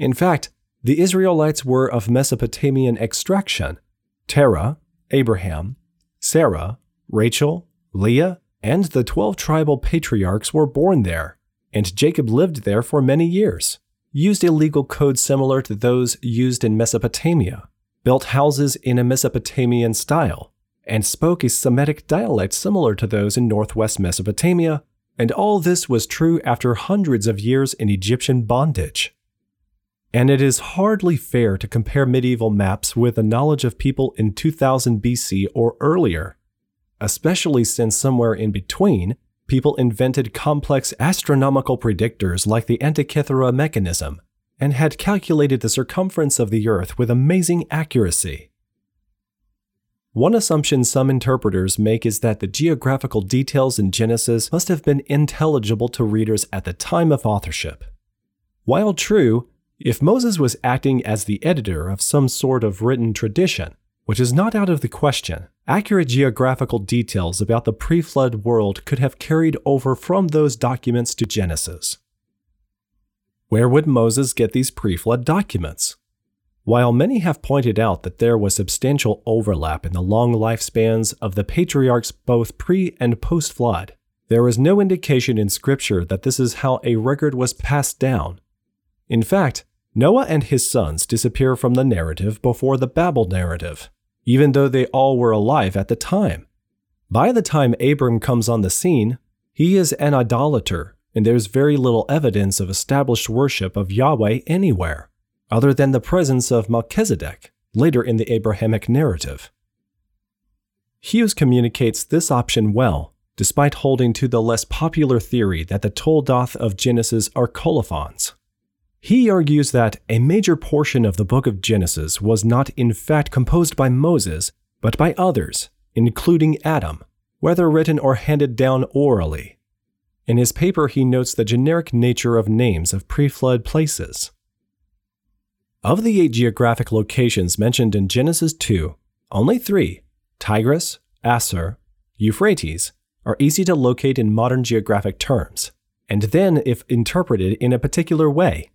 In 0.00 0.14
fact, 0.14 0.50
the 0.82 1.00
Israelites 1.00 1.64
were 1.64 1.88
of 1.88 2.10
Mesopotamian 2.10 2.98
extraction. 2.98 3.78
Terah, 4.26 4.78
Abraham, 5.10 5.76
Sarah, 6.20 6.78
Rachel, 7.10 7.66
Leah, 7.92 8.40
and 8.62 8.84
the 8.86 9.04
12 9.04 9.36
tribal 9.36 9.78
patriarchs 9.78 10.52
were 10.52 10.66
born 10.66 11.02
there, 11.02 11.38
and 11.72 11.94
Jacob 11.96 12.28
lived 12.28 12.62
there 12.62 12.82
for 12.82 13.00
many 13.00 13.26
years, 13.26 13.78
used 14.12 14.44
a 14.44 14.52
legal 14.52 14.84
code 14.84 15.18
similar 15.18 15.62
to 15.62 15.74
those 15.74 16.16
used 16.22 16.64
in 16.64 16.76
Mesopotamia, 16.76 17.68
built 18.04 18.24
houses 18.24 18.76
in 18.76 18.98
a 18.98 19.04
Mesopotamian 19.04 19.94
style, 19.94 20.52
and 20.84 21.06
spoke 21.06 21.44
a 21.44 21.48
Semitic 21.48 22.06
dialect 22.06 22.52
similar 22.52 22.94
to 22.94 23.06
those 23.06 23.36
in 23.36 23.48
northwest 23.48 23.98
Mesopotamia, 23.98 24.82
and 25.18 25.30
all 25.32 25.60
this 25.60 25.88
was 25.88 26.06
true 26.06 26.40
after 26.42 26.74
hundreds 26.74 27.26
of 27.26 27.38
years 27.38 27.74
in 27.74 27.88
Egyptian 27.88 28.42
bondage. 28.42 29.14
And 30.12 30.28
it 30.28 30.42
is 30.42 30.58
hardly 30.58 31.16
fair 31.16 31.56
to 31.56 31.68
compare 31.68 32.04
medieval 32.04 32.50
maps 32.50 32.96
with 32.96 33.14
the 33.14 33.22
knowledge 33.22 33.64
of 33.64 33.78
people 33.78 34.12
in 34.16 34.34
2000 34.34 35.00
BC 35.00 35.46
or 35.54 35.76
earlier, 35.80 36.36
especially 37.00 37.64
since 37.64 37.96
somewhere 37.96 38.34
in 38.34 38.50
between, 38.50 39.16
people 39.46 39.76
invented 39.76 40.34
complex 40.34 40.92
astronomical 40.98 41.78
predictors 41.78 42.46
like 42.46 42.66
the 42.66 42.78
Antikythera 42.78 43.54
mechanism 43.54 44.20
and 44.58 44.74
had 44.74 44.98
calculated 44.98 45.60
the 45.60 45.68
circumference 45.68 46.38
of 46.38 46.50
the 46.50 46.68
Earth 46.68 46.98
with 46.98 47.10
amazing 47.10 47.64
accuracy. 47.70 48.50
One 50.12 50.34
assumption 50.34 50.82
some 50.82 51.08
interpreters 51.08 51.78
make 51.78 52.04
is 52.04 52.18
that 52.18 52.40
the 52.40 52.48
geographical 52.48 53.20
details 53.20 53.78
in 53.78 53.92
Genesis 53.92 54.50
must 54.50 54.66
have 54.66 54.82
been 54.82 55.02
intelligible 55.06 55.88
to 55.90 56.02
readers 56.02 56.46
at 56.52 56.64
the 56.64 56.72
time 56.72 57.12
of 57.12 57.24
authorship. 57.24 57.84
While 58.64 58.92
true, 58.92 59.48
if 59.80 60.02
Moses 60.02 60.38
was 60.38 60.56
acting 60.62 61.04
as 61.06 61.24
the 61.24 61.42
editor 61.42 61.88
of 61.88 62.02
some 62.02 62.28
sort 62.28 62.62
of 62.62 62.82
written 62.82 63.14
tradition, 63.14 63.74
which 64.04 64.20
is 64.20 64.32
not 64.32 64.54
out 64.54 64.68
of 64.68 64.82
the 64.82 64.88
question, 64.88 65.48
accurate 65.66 66.08
geographical 66.08 66.78
details 66.78 67.40
about 67.40 67.64
the 67.64 67.72
pre 67.72 68.02
flood 68.02 68.44
world 68.44 68.84
could 68.84 68.98
have 68.98 69.18
carried 69.18 69.56
over 69.64 69.96
from 69.96 70.28
those 70.28 70.54
documents 70.54 71.14
to 71.14 71.24
Genesis. 71.24 71.96
Where 73.48 73.68
would 73.68 73.86
Moses 73.86 74.34
get 74.34 74.52
these 74.52 74.70
pre 74.70 74.98
flood 74.98 75.24
documents? 75.24 75.96
While 76.64 76.92
many 76.92 77.20
have 77.20 77.40
pointed 77.40 77.78
out 77.80 78.02
that 78.02 78.18
there 78.18 78.36
was 78.36 78.54
substantial 78.54 79.22
overlap 79.24 79.86
in 79.86 79.92
the 79.92 80.02
long 80.02 80.34
lifespans 80.34 81.14
of 81.22 81.36
the 81.36 81.44
patriarchs 81.44 82.12
both 82.12 82.58
pre 82.58 82.96
and 83.00 83.22
post 83.22 83.54
flood, 83.54 83.94
there 84.28 84.46
is 84.46 84.58
no 84.58 84.78
indication 84.78 85.38
in 85.38 85.48
Scripture 85.48 86.04
that 86.04 86.22
this 86.22 86.38
is 86.38 86.54
how 86.54 86.80
a 86.84 86.96
record 86.96 87.34
was 87.34 87.54
passed 87.54 87.98
down. 87.98 88.40
In 89.08 89.22
fact, 89.22 89.64
Noah 89.94 90.26
and 90.28 90.44
his 90.44 90.70
sons 90.70 91.06
disappear 91.06 91.56
from 91.56 91.74
the 91.74 91.84
narrative 91.84 92.40
before 92.42 92.76
the 92.76 92.86
Babel 92.86 93.26
narrative, 93.26 93.90
even 94.24 94.52
though 94.52 94.68
they 94.68 94.86
all 94.86 95.18
were 95.18 95.32
alive 95.32 95.76
at 95.76 95.88
the 95.88 95.96
time. 95.96 96.46
By 97.10 97.32
the 97.32 97.42
time 97.42 97.74
Abram 97.80 98.20
comes 98.20 98.48
on 98.48 98.60
the 98.60 98.70
scene, 98.70 99.18
he 99.52 99.76
is 99.76 99.92
an 99.94 100.14
idolater, 100.14 100.96
and 101.14 101.26
there's 101.26 101.46
very 101.46 101.76
little 101.76 102.06
evidence 102.08 102.60
of 102.60 102.70
established 102.70 103.28
worship 103.28 103.76
of 103.76 103.90
Yahweh 103.90 104.40
anywhere, 104.46 105.10
other 105.50 105.74
than 105.74 105.90
the 105.90 106.00
presence 106.00 106.52
of 106.52 106.70
Melchizedek 106.70 107.52
later 107.74 108.02
in 108.02 108.16
the 108.16 108.32
Abrahamic 108.32 108.88
narrative. 108.88 109.50
Hughes 111.00 111.34
communicates 111.34 112.04
this 112.04 112.30
option 112.30 112.72
well, 112.72 113.14
despite 113.36 113.74
holding 113.74 114.12
to 114.12 114.28
the 114.28 114.42
less 114.42 114.64
popular 114.64 115.18
theory 115.18 115.64
that 115.64 115.82
the 115.82 115.90
Toldoth 115.90 116.54
of 116.56 116.76
Genesis 116.76 117.30
are 117.34 117.48
colophons. 117.48 118.34
He 119.00 119.30
argues 119.30 119.70
that 119.72 119.96
a 120.08 120.18
major 120.18 120.56
portion 120.56 121.04
of 121.04 121.16
the 121.16 121.24
book 121.24 121.46
of 121.46 121.62
Genesis 121.62 122.20
was 122.20 122.44
not 122.44 122.68
in 122.70 122.92
fact 122.92 123.30
composed 123.30 123.74
by 123.74 123.88
Moses, 123.88 124.52
but 124.82 124.96
by 124.98 125.14
others, 125.14 125.70
including 125.94 126.62
Adam, 126.64 127.02
whether 127.38 127.70
written 127.70 127.98
or 127.98 128.16
handed 128.16 128.56
down 128.56 128.84
orally. 128.90 129.58
In 130.26 130.36
his 130.36 130.52
paper, 130.52 130.86
he 130.86 131.04
notes 131.04 131.34
the 131.34 131.44
generic 131.44 131.92
nature 131.92 132.36
of 132.36 132.48
names 132.48 132.92
of 132.92 133.08
pre 133.08 133.28
flood 133.28 133.64
places. 133.64 134.32
Of 135.82 136.04
the 136.04 136.20
eight 136.20 136.32
geographic 136.32 136.92
locations 136.92 137.58
mentioned 137.58 137.94
in 137.94 138.06
Genesis 138.06 138.52
2, 138.52 138.96
only 139.32 139.58
three 139.58 140.02
Tigris, 140.38 140.98
Asshur, 141.24 141.78
Euphrates, 142.18 142.92
are 143.24 143.36
easy 143.38 143.64
to 143.64 143.74
locate 143.74 144.18
in 144.18 144.32
modern 144.32 144.62
geographic 144.62 145.18
terms, 145.18 145.72
and 146.08 146.22
then 146.22 146.62
if 146.66 146.84
interpreted 146.88 147.54
in 147.54 147.72
a 147.72 147.78
particular 147.78 148.30
way. 148.30 148.70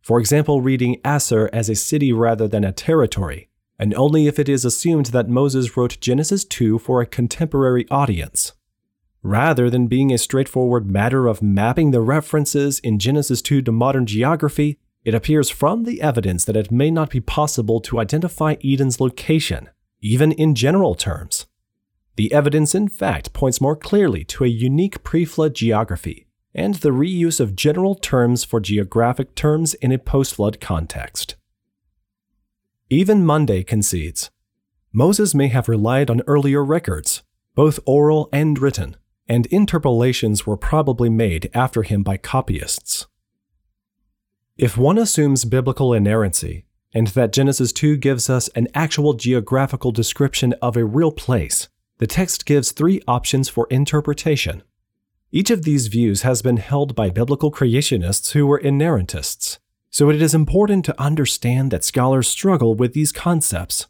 For 0.00 0.18
example, 0.18 0.62
reading 0.62 1.00
Asshur 1.04 1.50
as 1.52 1.68
a 1.68 1.74
city 1.74 2.12
rather 2.12 2.48
than 2.48 2.64
a 2.64 2.72
territory, 2.72 3.48
and 3.78 3.94
only 3.94 4.26
if 4.26 4.38
it 4.38 4.48
is 4.48 4.64
assumed 4.64 5.06
that 5.06 5.28
Moses 5.28 5.76
wrote 5.76 6.00
Genesis 6.00 6.44
2 6.44 6.78
for 6.78 7.00
a 7.00 7.06
contemporary 7.06 7.86
audience. 7.90 8.52
Rather 9.22 9.68
than 9.68 9.86
being 9.86 10.12
a 10.12 10.18
straightforward 10.18 10.90
matter 10.90 11.26
of 11.26 11.42
mapping 11.42 11.90
the 11.90 12.00
references 12.00 12.78
in 12.78 12.98
Genesis 12.98 13.42
2 13.42 13.60
to 13.62 13.72
modern 13.72 14.06
geography, 14.06 14.78
it 15.04 15.14
appears 15.14 15.50
from 15.50 15.84
the 15.84 16.00
evidence 16.00 16.44
that 16.44 16.56
it 16.56 16.70
may 16.70 16.90
not 16.90 17.10
be 17.10 17.20
possible 17.20 17.80
to 17.80 18.00
identify 18.00 18.56
Eden's 18.64 19.00
location, 19.00 19.68
even 20.00 20.32
in 20.32 20.54
general 20.54 20.94
terms. 20.94 21.46
The 22.16 22.32
evidence, 22.32 22.74
in 22.74 22.88
fact, 22.88 23.34
points 23.34 23.60
more 23.60 23.76
clearly 23.76 24.24
to 24.24 24.44
a 24.44 24.48
unique 24.48 25.02
pre 25.02 25.26
flood 25.26 25.54
geography 25.54 26.26
and 26.54 26.76
the 26.76 26.90
reuse 26.90 27.40
of 27.40 27.56
general 27.56 27.94
terms 27.94 28.44
for 28.44 28.60
geographic 28.60 29.34
terms 29.34 29.74
in 29.74 29.92
a 29.92 29.98
post 29.98 30.34
flood 30.34 30.60
context. 30.60 31.36
Even 32.88 33.24
Munday 33.24 33.62
concedes 33.62 34.30
Moses 34.92 35.34
may 35.34 35.46
have 35.48 35.68
relied 35.68 36.10
on 36.10 36.22
earlier 36.26 36.64
records, 36.64 37.22
both 37.54 37.78
oral 37.86 38.28
and 38.32 38.58
written, 38.58 38.96
and 39.28 39.46
interpolations 39.46 40.44
were 40.44 40.56
probably 40.56 41.08
made 41.08 41.48
after 41.54 41.84
him 41.84 42.02
by 42.02 42.16
copyists. 42.16 43.06
If 44.56 44.76
one 44.76 44.98
assumes 44.98 45.44
biblical 45.44 45.94
inerrancy, 45.94 46.64
and 46.92 47.06
that 47.08 47.32
Genesis 47.32 47.72
2 47.72 47.96
gives 47.96 48.28
us 48.28 48.48
an 48.48 48.66
actual 48.74 49.14
geographical 49.14 49.92
description 49.92 50.54
of 50.60 50.76
a 50.76 50.84
real 50.84 51.12
place, 51.12 51.68
the 51.98 52.06
text 52.08 52.44
gives 52.44 52.72
three 52.72 53.00
options 53.06 53.48
for 53.48 53.68
interpretation. 53.70 54.62
Each 55.32 55.50
of 55.50 55.62
these 55.62 55.86
views 55.86 56.22
has 56.22 56.42
been 56.42 56.56
held 56.56 56.96
by 56.96 57.08
biblical 57.08 57.52
creationists 57.52 58.32
who 58.32 58.46
were 58.48 58.58
inerrantists, 58.58 59.58
so 59.88 60.10
it 60.10 60.20
is 60.20 60.34
important 60.34 60.84
to 60.86 61.00
understand 61.00 61.70
that 61.70 61.84
scholars 61.84 62.26
struggle 62.26 62.74
with 62.74 62.94
these 62.94 63.12
concepts. 63.12 63.86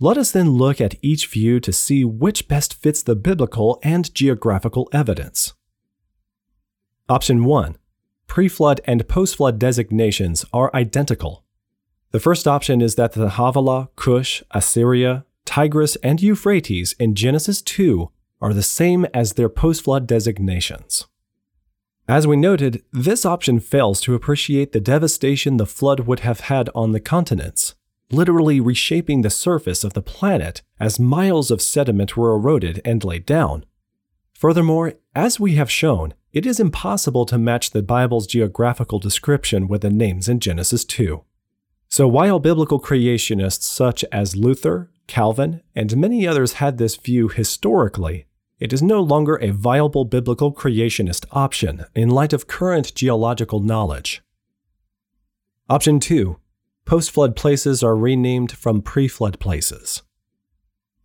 Let 0.00 0.18
us 0.18 0.32
then 0.32 0.50
look 0.50 0.80
at 0.80 0.96
each 1.00 1.28
view 1.28 1.60
to 1.60 1.72
see 1.72 2.04
which 2.04 2.48
best 2.48 2.74
fits 2.74 3.04
the 3.04 3.14
biblical 3.14 3.78
and 3.84 4.12
geographical 4.12 4.88
evidence. 4.92 5.54
Option 7.08 7.44
1 7.44 7.76
Pre 8.26 8.48
flood 8.48 8.80
and 8.84 9.06
post 9.06 9.36
flood 9.36 9.60
designations 9.60 10.44
are 10.52 10.74
identical. 10.74 11.44
The 12.10 12.18
first 12.18 12.48
option 12.48 12.80
is 12.80 12.96
that 12.96 13.12
the 13.12 13.30
Havilah, 13.30 13.90
Cush, 13.94 14.42
Assyria, 14.50 15.24
Tigris, 15.44 15.94
and 15.96 16.20
Euphrates 16.20 16.94
in 16.98 17.14
Genesis 17.14 17.62
2 17.62 18.10
are 18.44 18.52
the 18.52 18.62
same 18.62 19.06
as 19.14 19.32
their 19.32 19.48
post 19.48 19.84
flood 19.84 20.06
designations. 20.06 21.06
As 22.06 22.26
we 22.26 22.36
noted, 22.36 22.82
this 22.92 23.24
option 23.24 23.58
fails 23.58 24.02
to 24.02 24.14
appreciate 24.14 24.72
the 24.72 24.80
devastation 24.80 25.56
the 25.56 25.64
flood 25.64 26.00
would 26.00 26.20
have 26.20 26.40
had 26.40 26.68
on 26.74 26.92
the 26.92 27.00
continents, 27.00 27.74
literally 28.10 28.60
reshaping 28.60 29.22
the 29.22 29.30
surface 29.30 29.82
of 29.82 29.94
the 29.94 30.02
planet 30.02 30.60
as 30.78 31.00
miles 31.00 31.50
of 31.50 31.62
sediment 31.62 32.18
were 32.18 32.34
eroded 32.34 32.82
and 32.84 33.02
laid 33.02 33.24
down. 33.24 33.64
Furthermore, 34.34 34.92
as 35.14 35.40
we 35.40 35.54
have 35.54 35.70
shown, 35.70 36.12
it 36.34 36.44
is 36.44 36.60
impossible 36.60 37.24
to 37.24 37.38
match 37.38 37.70
the 37.70 37.82
Bible's 37.82 38.26
geographical 38.26 38.98
description 38.98 39.68
with 39.68 39.80
the 39.80 39.88
names 39.88 40.28
in 40.28 40.38
Genesis 40.38 40.84
2. 40.84 41.24
So 41.88 42.06
while 42.06 42.40
biblical 42.40 42.78
creationists 42.78 43.62
such 43.62 44.04
as 44.12 44.36
Luther, 44.36 44.90
Calvin, 45.06 45.62
and 45.74 45.96
many 45.96 46.26
others 46.26 46.54
had 46.54 46.76
this 46.76 46.96
view 46.96 47.28
historically, 47.28 48.26
it 48.58 48.72
is 48.72 48.82
no 48.82 49.00
longer 49.00 49.36
a 49.36 49.50
viable 49.50 50.04
biblical 50.04 50.52
creationist 50.52 51.26
option 51.32 51.84
in 51.94 52.08
light 52.08 52.32
of 52.32 52.46
current 52.46 52.94
geological 52.94 53.60
knowledge. 53.60 54.22
Option 55.68 55.98
2 55.98 56.38
Post 56.84 57.10
flood 57.10 57.34
places 57.34 57.82
are 57.82 57.96
renamed 57.96 58.52
from 58.52 58.82
pre 58.82 59.08
flood 59.08 59.40
places. 59.40 60.02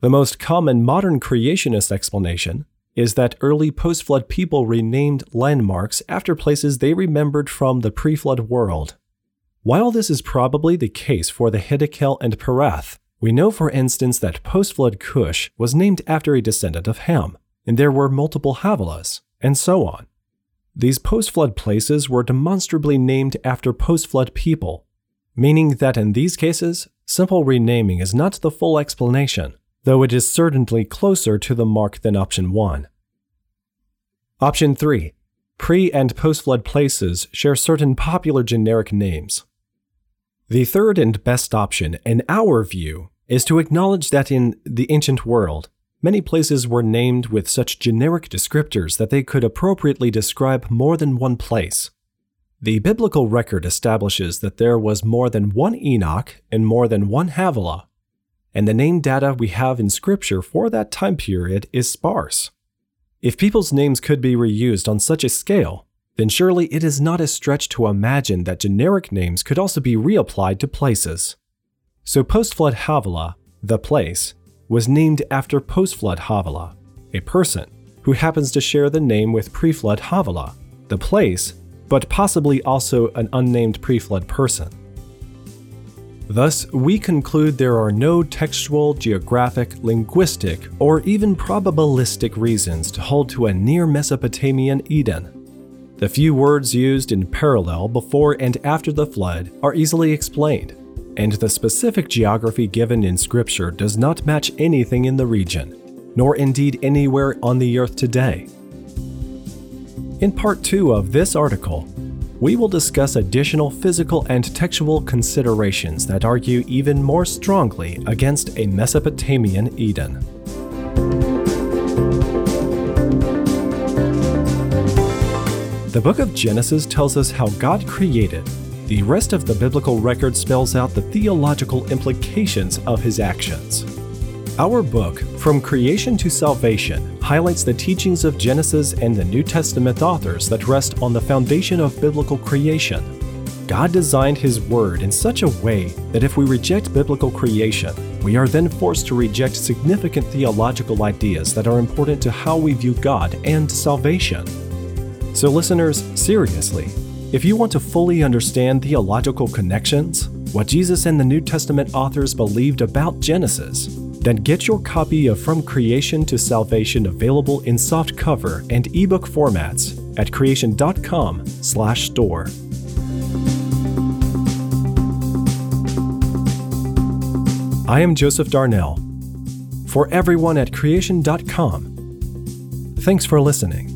The 0.02 0.10
most 0.10 0.38
common 0.38 0.84
modern 0.84 1.20
creationist 1.20 1.92
explanation 1.92 2.66
is 2.96 3.14
that 3.14 3.36
early 3.40 3.72
post 3.72 4.04
flood 4.04 4.28
people 4.28 4.68
renamed 4.68 5.24
landmarks 5.34 6.04
after 6.10 6.36
places 6.36 6.78
they 6.78 6.94
remembered 6.94 7.50
from 7.50 7.80
the 7.80 7.92
pre 7.92 8.16
flood 8.16 8.42
world. 8.42 8.98
While 9.64 9.92
this 9.92 10.10
is 10.10 10.22
probably 10.22 10.76
the 10.76 10.90
case 10.90 11.30
for 11.30 11.50
the 11.50 11.60
Hiddekel 11.60 12.18
and 12.22 12.38
Perath, 12.38 12.99
we 13.22 13.32
know, 13.32 13.52
for 13.52 13.70
instance, 13.70 14.20
that 14.20 14.44
post 14.44 14.74
flood 14.74 15.00
Cush 15.00 15.52
was 15.58 15.76
named 15.76 16.02
after 16.08 16.36
a 16.36 16.42
descendant 16.42 16.88
of 16.88 17.00
Ham, 17.00 17.38
and 17.66 17.78
there 17.78 17.92
were 17.92 18.10
multiple 18.10 18.56
Havilahs, 18.56 19.22
and 19.42 19.58
so 19.58 19.86
on. 19.86 20.08
These 20.76 21.00
post 21.00 21.32
flood 21.32 21.56
places 21.56 22.10
were 22.10 22.24
demonstrably 22.24 22.98
named 22.98 23.36
after 23.44 23.74
post 23.74 24.08
flood 24.08 24.34
people, 24.34 24.86
meaning 25.36 25.72
that 25.76 25.98
in 25.98 26.14
these 26.14 26.38
cases, 26.38 26.88
simple 27.06 27.44
renaming 27.44 28.00
is 28.00 28.16
not 28.16 28.40
the 28.42 28.52
full 28.52 28.80
explanation, 28.80 29.56
though 29.84 30.04
it 30.04 30.14
is 30.14 30.32
certainly 30.32 30.86
closer 30.86 31.38
to 31.38 31.54
the 31.54 31.66
mark 31.66 32.00
than 32.00 32.16
option 32.16 32.52
1. 32.52 32.88
Option 34.40 34.76
3 34.76 35.14
Pre 35.58 35.92
and 35.92 36.16
post 36.16 36.44
flood 36.44 36.64
places 36.64 37.28
share 37.34 37.56
certain 37.56 37.96
popular 37.96 38.44
generic 38.44 38.94
names. 38.94 39.44
The 40.50 40.66
third 40.66 40.98
and 40.98 41.24
best 41.24 41.54
option, 41.54 42.00
in 42.04 42.24
our 42.28 42.64
view, 42.64 43.12
is 43.28 43.46
to 43.46 43.60
acknowledge 43.60 44.10
that 44.10 44.32
in 44.32 44.60
the 44.66 44.92
ancient 44.92 45.24
world, 45.24 45.70
many 46.02 46.22
places 46.22 46.68
were 46.68 46.82
named 46.82 47.28
with 47.28 47.48
such 47.48 47.78
generic 47.78 48.30
descriptors 48.30 48.98
that 48.98 49.12
they 49.12 49.22
could 49.22 49.44
appropriately 49.44 50.10
describe 50.10 50.68
more 50.72 50.98
than 50.98 51.20
one 51.20 51.38
place. 51.38 51.92
The 52.60 52.80
biblical 52.80 53.28
record 53.28 53.64
establishes 53.64 54.40
that 54.40 54.58
there 54.58 54.80
was 54.80 55.06
more 55.06 55.30
than 55.30 55.52
one 55.52 55.76
Enoch 55.76 56.42
and 56.52 56.66
more 56.66 56.88
than 56.88 57.10
one 57.10 57.28
Havilah, 57.28 57.88
and 58.52 58.68
the 58.68 58.74
name 58.74 59.02
data 59.02 59.36
we 59.38 59.50
have 59.50 59.80
in 59.80 59.92
Scripture 59.92 60.42
for 60.42 60.68
that 60.72 60.90
time 60.90 61.16
period 61.16 61.68
is 61.72 61.92
sparse. 61.92 62.50
If 63.22 63.38
people's 63.38 63.72
names 63.72 64.00
could 64.00 64.20
be 64.20 64.36
reused 64.36 64.90
on 64.90 65.00
such 65.00 65.24
a 65.24 65.30
scale, 65.30 65.86
then 66.20 66.28
surely 66.28 66.66
it 66.66 66.84
is 66.84 67.00
not 67.00 67.22
a 67.22 67.28
stretch 67.28 67.70
to 67.70 67.88
imagine 67.88 68.44
that 68.44 68.60
generic 68.60 69.10
names 69.10 69.42
could 69.42 69.58
also 69.58 69.80
be 69.80 69.96
reapplied 69.96 70.60
to 70.60 70.68
places. 70.68 71.38
So 72.04 72.26
post 72.26 72.56
flood 72.56 72.74
Havilah, 72.74 73.38
the 73.64 73.80
place, 73.80 74.34
was 74.68 74.90
named 74.90 75.22
after 75.32 75.62
post 75.62 75.96
flood 75.96 76.20
Havilah, 76.20 76.76
a 77.14 77.22
person 77.22 77.72
who 78.02 78.12
happens 78.12 78.52
to 78.52 78.60
share 78.60 78.90
the 78.90 79.00
name 79.00 79.32
with 79.32 79.54
pre 79.54 79.72
flood 79.72 80.02
Havilah, 80.02 80.56
the 80.90 80.98
place, 80.98 81.54
but 81.88 82.10
possibly 82.10 82.62
also 82.64 83.08
an 83.14 83.30
unnamed 83.32 83.82
pre 83.82 83.98
flood 83.98 84.28
person. 84.28 84.68
Thus, 86.28 86.70
we 86.74 87.00
conclude 87.00 87.58
there 87.58 87.80
are 87.80 87.94
no 87.94 88.24
textual, 88.24 88.94
geographic, 88.94 89.74
linguistic, 89.84 90.68
or 90.80 91.00
even 91.04 91.34
probabilistic 91.34 92.36
reasons 92.36 92.92
to 92.92 93.00
hold 93.00 93.30
to 93.30 93.46
a 93.46 93.54
near 93.54 93.88
Mesopotamian 93.88 94.82
Eden 94.92 95.39
the 96.00 96.08
few 96.08 96.34
words 96.34 96.74
used 96.74 97.12
in 97.12 97.28
parallel 97.28 97.90
before 97.90 98.38
and 98.40 98.58
after 98.64 98.90
the 98.90 99.06
flood 99.06 99.52
are 99.62 99.76
easily 99.76 100.14
explained, 100.14 100.72
and 101.18 101.34
the 101.34 101.50
specific 101.50 102.08
geography 102.08 102.68
given 102.68 103.04
in 103.04 103.18
Scripture 103.18 103.70
does 103.70 103.98
not 103.98 104.26
match 104.26 104.50
anything 104.58 105.04
in 105.04 105.18
the 105.18 105.26
region, 105.26 105.78
nor 106.16 106.38
indeed 106.38 106.80
anywhere 106.82 107.36
on 107.44 107.60
the 107.60 107.78
earth 107.78 107.98
today. 107.98 108.48
In 110.22 110.32
part 110.32 110.64
2 110.64 110.94
of 110.94 111.12
this 111.12 111.36
article, 111.36 111.86
we 112.40 112.56
will 112.56 112.70
discuss 112.70 113.18
additional 113.18 113.70
physical 113.70 114.26
and 114.30 114.56
textual 114.56 115.02
considerations 115.02 116.08
that 116.08 116.24
argue 116.24 116.64
even 116.66 117.04
more 117.04 117.26
strongly 117.26 118.02
against 118.08 118.58
a 118.58 118.68
Mesopotamian 118.68 119.78
Eden. 119.78 120.26
The 125.90 126.00
book 126.00 126.20
of 126.20 126.36
Genesis 126.36 126.86
tells 126.86 127.18
us 127.18 127.32
how 127.32 127.48
God 127.58 127.88
created. 127.88 128.46
The 128.86 129.02
rest 129.02 129.34
of 129.34 129.48
the 129.48 129.56
biblical 129.56 130.00
record 130.00 130.38
spells 130.38 130.76
out 130.76 130.94
the 130.94 131.02
theological 131.02 131.92
implications 131.92 132.78
of 132.86 133.02
his 133.02 133.20
actions. 133.20 133.86
Our 134.60 134.84
book, 134.84 135.22
From 135.40 135.60
Creation 135.60 136.16
to 136.18 136.30
Salvation, 136.30 137.20
highlights 137.24 137.64
the 137.64 137.74
teachings 137.74 138.24
of 138.24 138.38
Genesis 138.38 138.94
and 138.94 139.16
the 139.16 139.26
New 139.26 139.42
Testament 139.42 140.04
authors 140.04 140.48
that 140.50 140.68
rest 140.68 141.02
on 141.02 141.12
the 141.12 141.22
foundation 141.22 141.80
of 141.80 142.00
biblical 142.00 142.38
creation. 142.38 143.04
God 143.66 143.92
designed 143.92 144.38
His 144.38 144.62
Word 144.62 145.02
in 145.02 145.12
such 145.12 145.42
a 145.42 145.50
way 145.64 145.88
that 146.12 146.24
if 146.24 146.38
we 146.38 146.46
reject 146.46 146.94
biblical 146.94 147.32
creation, 147.32 147.96
we 148.22 148.38
are 148.38 148.48
then 148.48 148.70
forced 148.70 149.08
to 149.08 149.16
reject 149.16 149.56
significant 149.56 150.28
theological 150.28 151.02
ideas 151.02 151.52
that 151.56 151.66
are 151.66 151.80
important 151.80 152.22
to 152.22 152.30
how 152.30 152.58
we 152.58 152.74
view 152.74 152.94
God 152.94 153.36
and 153.44 153.72
salvation. 153.72 154.46
So, 155.40 155.50
listeners, 155.50 156.04
seriously, 156.20 156.90
if 157.32 157.46
you 157.46 157.56
want 157.56 157.72
to 157.72 157.80
fully 157.80 158.24
understand 158.24 158.82
theological 158.82 159.48
connections, 159.48 160.28
what 160.52 160.68
Jesus 160.68 161.06
and 161.06 161.18
the 161.18 161.24
New 161.24 161.40
Testament 161.40 161.92
authors 161.94 162.34
believed 162.34 162.82
about 162.82 163.22
Genesis, 163.22 163.88
Then 164.20 164.36
get 164.36 164.68
your 164.68 164.82
copy 164.82 165.28
of 165.28 165.40
From 165.40 165.64
Creation 165.64 166.26
to 166.26 166.38
Salvation 166.38 167.06
available 167.06 167.62
in 167.62 167.78
soft 167.78 168.18
cover 168.18 168.66
and 168.70 168.94
ebook 168.94 169.26
formats 169.28 169.98
at 170.20 170.30
creation.com/store. 170.32 172.48
I 177.88 178.02
am 178.02 178.14
Joseph 178.14 178.50
Darnell. 178.50 179.00
For 179.88 180.10
everyone 180.10 180.58
at 180.58 180.74
creation.com, 180.74 181.96
thanks 183.00 183.26
for 183.26 183.42
listening. 183.42 183.89